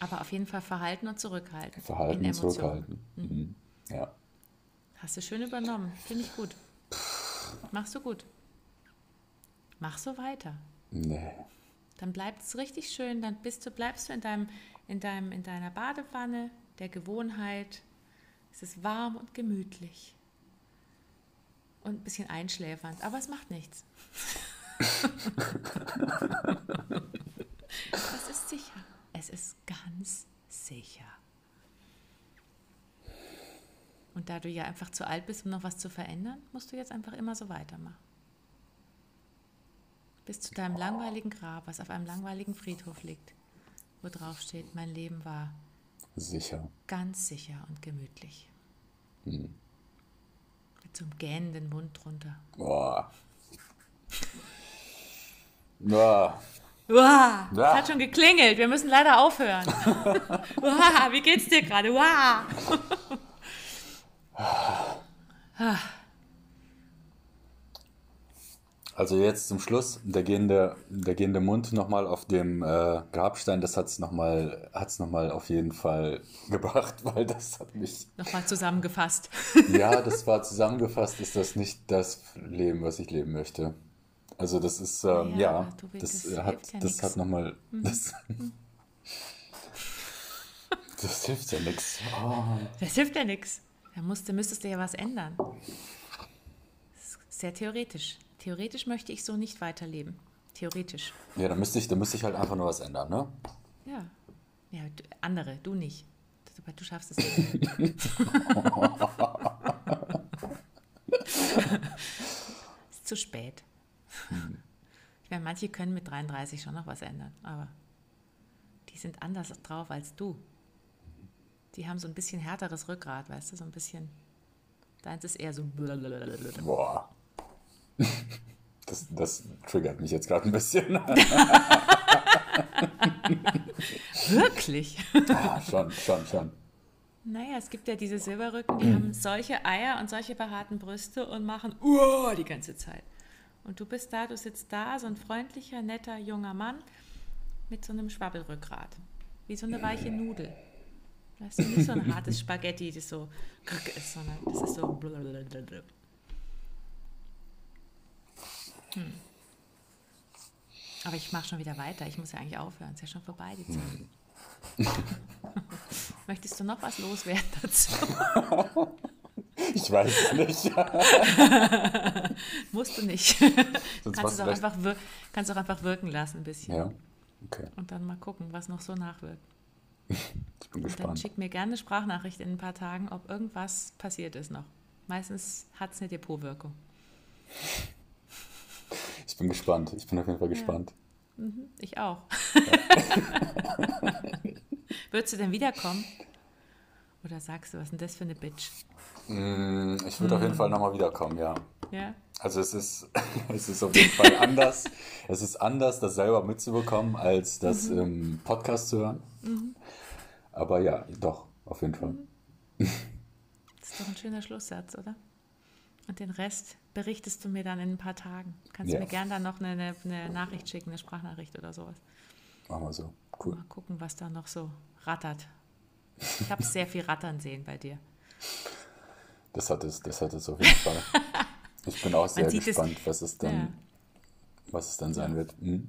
[0.00, 1.80] Aber auf jeden Fall verhalten und zurückhalten.
[1.82, 2.98] Verhalten und zurückhalten.
[3.16, 3.54] Mhm.
[3.88, 4.12] Ja.
[4.96, 5.92] Hast du schön übernommen.
[6.04, 6.50] Finde ich gut.
[7.70, 8.24] Machst du gut.
[9.78, 10.54] Mach so weiter.
[10.90, 11.30] Nee.
[11.98, 14.48] Dann bleibt es richtig schön, dann bist du, bleibst du in, deinem,
[14.88, 17.82] in, deinem, in deiner Badewanne der Gewohnheit.
[18.52, 20.14] Es ist warm und gemütlich.
[21.86, 23.84] Und ein bisschen einschläfernd, aber es macht nichts.
[27.92, 28.84] das ist sicher.
[29.12, 31.04] Es ist ganz sicher.
[34.14, 36.76] Und da du ja einfach zu alt bist, um noch was zu verändern, musst du
[36.76, 37.96] jetzt einfach immer so weitermachen.
[40.24, 43.32] Bis zu deinem langweiligen Grab, was auf einem langweiligen Friedhof liegt,
[44.02, 45.54] wo drauf steht, mein Leben war
[46.16, 46.68] Sicher.
[46.88, 48.50] ganz sicher und gemütlich.
[49.22, 49.54] Hm.
[51.00, 52.36] Einem gähnenden Mund drunter.
[52.56, 53.10] Boah.
[55.78, 56.40] Boah.
[56.88, 59.66] Uah, es hat schon geklingelt, wir müssen leider aufhören.
[60.62, 61.92] Uah, wie geht's dir gerade?
[61.92, 62.44] Uah.
[68.96, 73.76] Also jetzt zum Schluss, der gehende, der gehende Mund nochmal auf dem äh, Grabstein, das
[73.76, 78.46] hat es nochmal hat's noch mal auf jeden Fall gebracht, weil das hat mich, Nochmal
[78.46, 79.28] zusammengefasst.
[79.70, 83.74] ja, das war zusammengefasst, ist das nicht das Leben, was ich leben möchte.
[84.38, 87.02] Also das ist, ähm, Ja, ja, das, das äh, hat, ja das nix.
[87.02, 88.14] hat nochmal, das,
[91.02, 91.98] das hilft ja nichts.
[92.80, 93.60] Das hilft ja nichts.
[93.94, 95.36] Da musst, da müsstest du ja was ändern.
[95.36, 98.18] Das ist sehr theoretisch.
[98.46, 100.16] Theoretisch möchte ich so nicht weiterleben.
[100.54, 101.12] Theoretisch.
[101.34, 103.26] Ja, da müsste ich, da müsste ich halt einfach nur was ändern, ne?
[103.86, 104.06] Ja.
[104.70, 106.06] Ja, du, andere, du nicht.
[106.54, 107.64] Du, du schaffst es nicht.
[112.92, 113.64] ist zu spät.
[115.24, 117.66] Ich meine, manche können mit 33 schon noch was ändern, aber
[118.90, 120.38] die sind anders drauf als du.
[121.74, 124.08] Die haben so ein bisschen härteres Rückgrat, weißt du, so ein bisschen.
[125.02, 125.64] Deins ist eher so.
[126.62, 127.10] Boah.
[128.86, 130.94] Das, das triggert mich jetzt gerade ein bisschen.
[134.28, 134.98] Wirklich?
[135.28, 136.52] Ja, schon, schon, schon.
[137.24, 141.44] Naja, es gibt ja diese Silberrücken, die haben solche Eier und solche behaarten Brüste und
[141.44, 143.02] machen Uah die ganze Zeit.
[143.64, 146.76] Und du bist da, du sitzt da, so ein freundlicher, netter, junger Mann
[147.68, 148.90] mit so einem Schwabbelrückgrat.
[149.48, 150.52] Wie so eine weiche Nudel.
[151.40, 153.28] Weißt du, nicht so ein hartes Spaghetti, das so
[153.96, 154.86] ist, sondern das ist so.
[154.92, 155.82] blablabla.
[158.96, 159.12] Hm.
[161.04, 162.06] Aber ich mache schon wieder weiter.
[162.06, 162.90] Ich muss ja eigentlich aufhören.
[162.94, 164.88] Es ist ja schon vorbei, die Zeit.
[166.26, 167.92] Möchtest du noch was loswerden dazu?
[169.74, 170.76] Ich weiß es nicht.
[172.72, 173.38] Musst du nicht.
[174.04, 174.76] Sonst kannst, du auch einfach
[175.32, 176.74] kannst auch einfach wirken lassen ein bisschen.
[176.74, 176.92] Ja,
[177.44, 177.68] okay.
[177.76, 179.42] Und dann mal gucken, was noch so nachwirkt.
[180.08, 181.08] Ich bin gespannt.
[181.08, 184.64] dann schick mir gerne eine Sprachnachricht in ein paar Tagen, ob irgendwas passiert ist noch.
[185.06, 186.72] Meistens hat es eine Depotwirkung.
[189.26, 189.92] Ich bin gespannt.
[189.96, 190.92] Ich bin auf jeden Fall gespannt.
[191.36, 191.44] Ja.
[191.44, 192.22] Mhm, ich auch.
[195.10, 196.04] Würdest du denn wiederkommen?
[197.24, 198.70] Oder sagst du, was ist denn das für eine Bitch?
[199.28, 200.36] Mm, ich würde mm.
[200.36, 201.54] auf jeden Fall nochmal wiederkommen, ja.
[201.90, 202.14] Ja.
[202.38, 203.08] Also es ist,
[203.48, 204.84] es ist auf jeden Fall anders.
[205.28, 207.98] es ist anders, das selber mitzubekommen, als das mhm.
[207.98, 209.22] im Podcast zu hören.
[209.42, 209.74] Mhm.
[210.52, 212.14] Aber ja, doch, auf jeden Fall.
[212.78, 212.90] Mhm.
[213.80, 215.14] Das ist doch ein schöner Schlusssatz, oder?
[216.08, 218.54] Und den Rest berichtest du mir dann in ein paar Tagen.
[218.72, 219.00] Kannst ja.
[219.00, 221.96] mir gerne dann noch eine, eine, Nachricht schicken, eine Sprachnachricht oder sowas.
[222.68, 223.12] Machen wir so.
[223.44, 223.56] Cool.
[223.56, 224.70] Mal gucken, was da noch so
[225.02, 225.48] rattert.
[226.40, 227.98] Ich habe sehr viel rattern sehen bei dir.
[229.52, 231.02] Das hat es, das hat es auf jeden Fall.
[231.86, 233.68] Ich bin auch sehr gespannt, es, was es dann, ja.
[234.72, 235.36] was es dann sein ja.
[235.36, 235.54] wird.
[235.60, 235.88] Hm?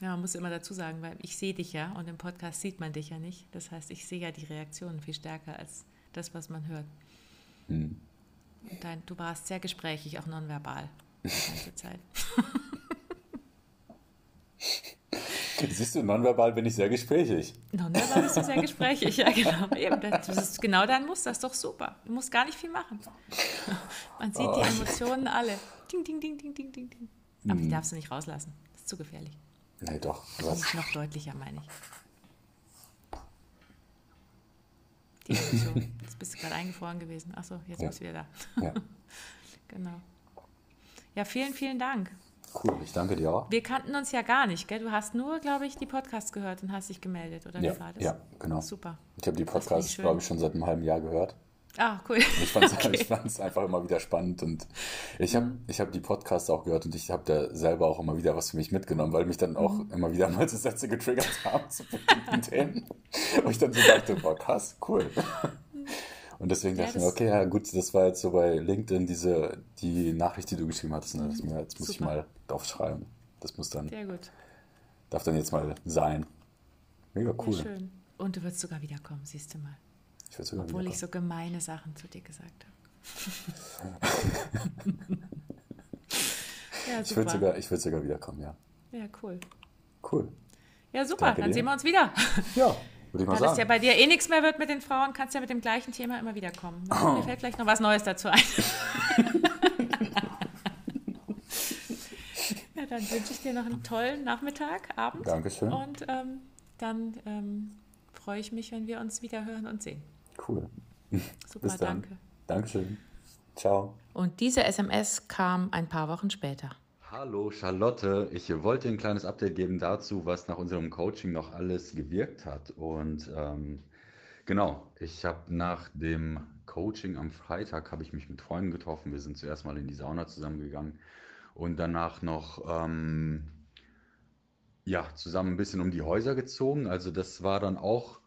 [0.00, 2.80] Ja, man muss immer dazu sagen, weil ich sehe dich ja und im Podcast sieht
[2.80, 3.46] man dich ja nicht.
[3.52, 6.86] Das heißt, ich sehe ja die Reaktionen viel stärker als das, was man hört.
[7.66, 8.00] Hm.
[8.80, 10.88] Dein, du warst sehr gesprächig, auch nonverbal,
[11.24, 12.00] die ganze Zeit.
[15.70, 17.54] Siehst du, nonverbal bin ich sehr gesprächig.
[17.72, 19.74] Nonverbal bist du sehr gesprächig, ja genau.
[19.74, 21.96] Eben, das ist genau dein Muster, das ist doch super.
[22.04, 23.00] Du musst gar nicht viel machen.
[24.18, 24.54] Man sieht oh.
[24.54, 25.58] die Emotionen alle.
[25.90, 27.08] Ding, ding, ding, ding, ding, ding, ding.
[27.44, 27.62] Aber hm.
[27.62, 28.52] die darfst du nicht rauslassen.
[28.72, 29.36] Das ist zu gefährlich.
[29.80, 30.24] Nee, doch.
[30.40, 30.74] Was?
[30.74, 31.68] Noch deutlicher, meine ich.
[35.28, 35.92] Die Emotion.
[36.02, 37.34] Jetzt bist du gerade eingefroren gewesen.
[37.34, 37.88] Achso, jetzt ja.
[37.88, 38.26] bist du wieder
[38.56, 38.62] da.
[38.62, 38.74] Ja.
[39.68, 40.00] genau.
[41.14, 42.10] Ja, vielen, vielen Dank.
[42.54, 43.50] Cool, ich danke dir auch.
[43.50, 44.78] Wir kannten uns ja gar nicht, gell?
[44.78, 47.80] Du hast nur, glaube ich, die Podcasts gehört und hast dich gemeldet, oder ja, wie
[47.80, 48.02] war das?
[48.02, 48.60] Ja, genau.
[48.60, 48.98] Super.
[49.20, 51.36] Ich habe die Podcasts, glaube ich, schon seit einem halben Jahr gehört.
[51.76, 52.18] Ah, cool.
[52.18, 53.42] Ich fand es okay.
[53.42, 54.66] einfach immer wieder spannend und
[55.18, 55.60] ich habe mhm.
[55.68, 58.56] hab die Podcasts auch gehört und ich habe da selber auch immer wieder was für
[58.56, 59.90] mich mitgenommen, weil mich dann auch mhm.
[59.92, 62.84] immer wieder mal so Sätze getriggert haben zu bestimmten Themen.
[63.44, 65.08] Und ich dann so dachte, boah, krass, cool.
[66.38, 69.06] Und deswegen ja, dachte ich mir, okay, ja gut, das war jetzt so bei LinkedIn
[69.06, 71.16] diese, die Nachricht, die du geschrieben hattest.
[71.16, 71.28] Ne?
[71.28, 71.90] Jetzt muss Super.
[71.90, 73.06] ich mal drauf schreiben.
[73.40, 73.88] Das muss dann.
[73.88, 74.30] Sehr gut.
[75.10, 76.26] Darf dann jetzt mal sein.
[77.14, 77.54] Mega cool.
[77.54, 77.90] Ja, schön.
[78.18, 79.76] Und du wirst sogar wiederkommen, siehst du mal.
[80.30, 82.78] Ich sogar Obwohl ich so gemeine Sachen zu dir gesagt habe.
[86.90, 88.54] ja, ich würde sogar, würd sogar wiederkommen, ja.
[88.92, 89.40] Ja, cool.
[90.10, 90.28] Cool.
[90.92, 91.26] Ja, super.
[91.26, 91.54] Danke dann dir.
[91.54, 92.12] sehen wir uns wieder.
[92.54, 92.76] Ja.
[93.12, 93.50] Würde ich mal da sagen.
[93.50, 95.50] das ja bei dir eh nichts mehr wird mit den Frauen, kannst du ja mit
[95.50, 96.84] dem gleichen Thema immer wieder kommen.
[96.90, 97.12] Oh.
[97.16, 98.38] Mir fällt vielleicht noch was Neues dazu ein.
[102.74, 105.26] ja, dann wünsche ich dir noch einen tollen Nachmittag, Abend.
[105.26, 105.72] Dankeschön.
[105.72, 106.42] Und ähm,
[106.76, 107.78] dann ähm,
[108.12, 110.02] freue ich mich, wenn wir uns wieder hören und sehen.
[110.48, 110.68] Cool.
[111.46, 112.02] Super, Bis dann.
[112.02, 112.18] danke.
[112.46, 112.96] Dankeschön.
[113.54, 113.94] Ciao.
[114.14, 116.70] Und diese SMS kam ein paar Wochen später.
[117.10, 121.94] Hallo Charlotte, ich wollte ein kleines Update geben dazu, was nach unserem Coaching noch alles
[121.94, 122.70] gewirkt hat.
[122.72, 123.82] Und ähm,
[124.44, 129.12] genau, ich habe nach dem Coaching am Freitag habe ich mich mit Freunden getroffen.
[129.12, 130.98] Wir sind zuerst mal in die Sauna zusammengegangen
[131.54, 133.48] und danach noch ähm,
[134.84, 136.86] ja zusammen ein bisschen um die Häuser gezogen.
[136.86, 138.20] Also das war dann auch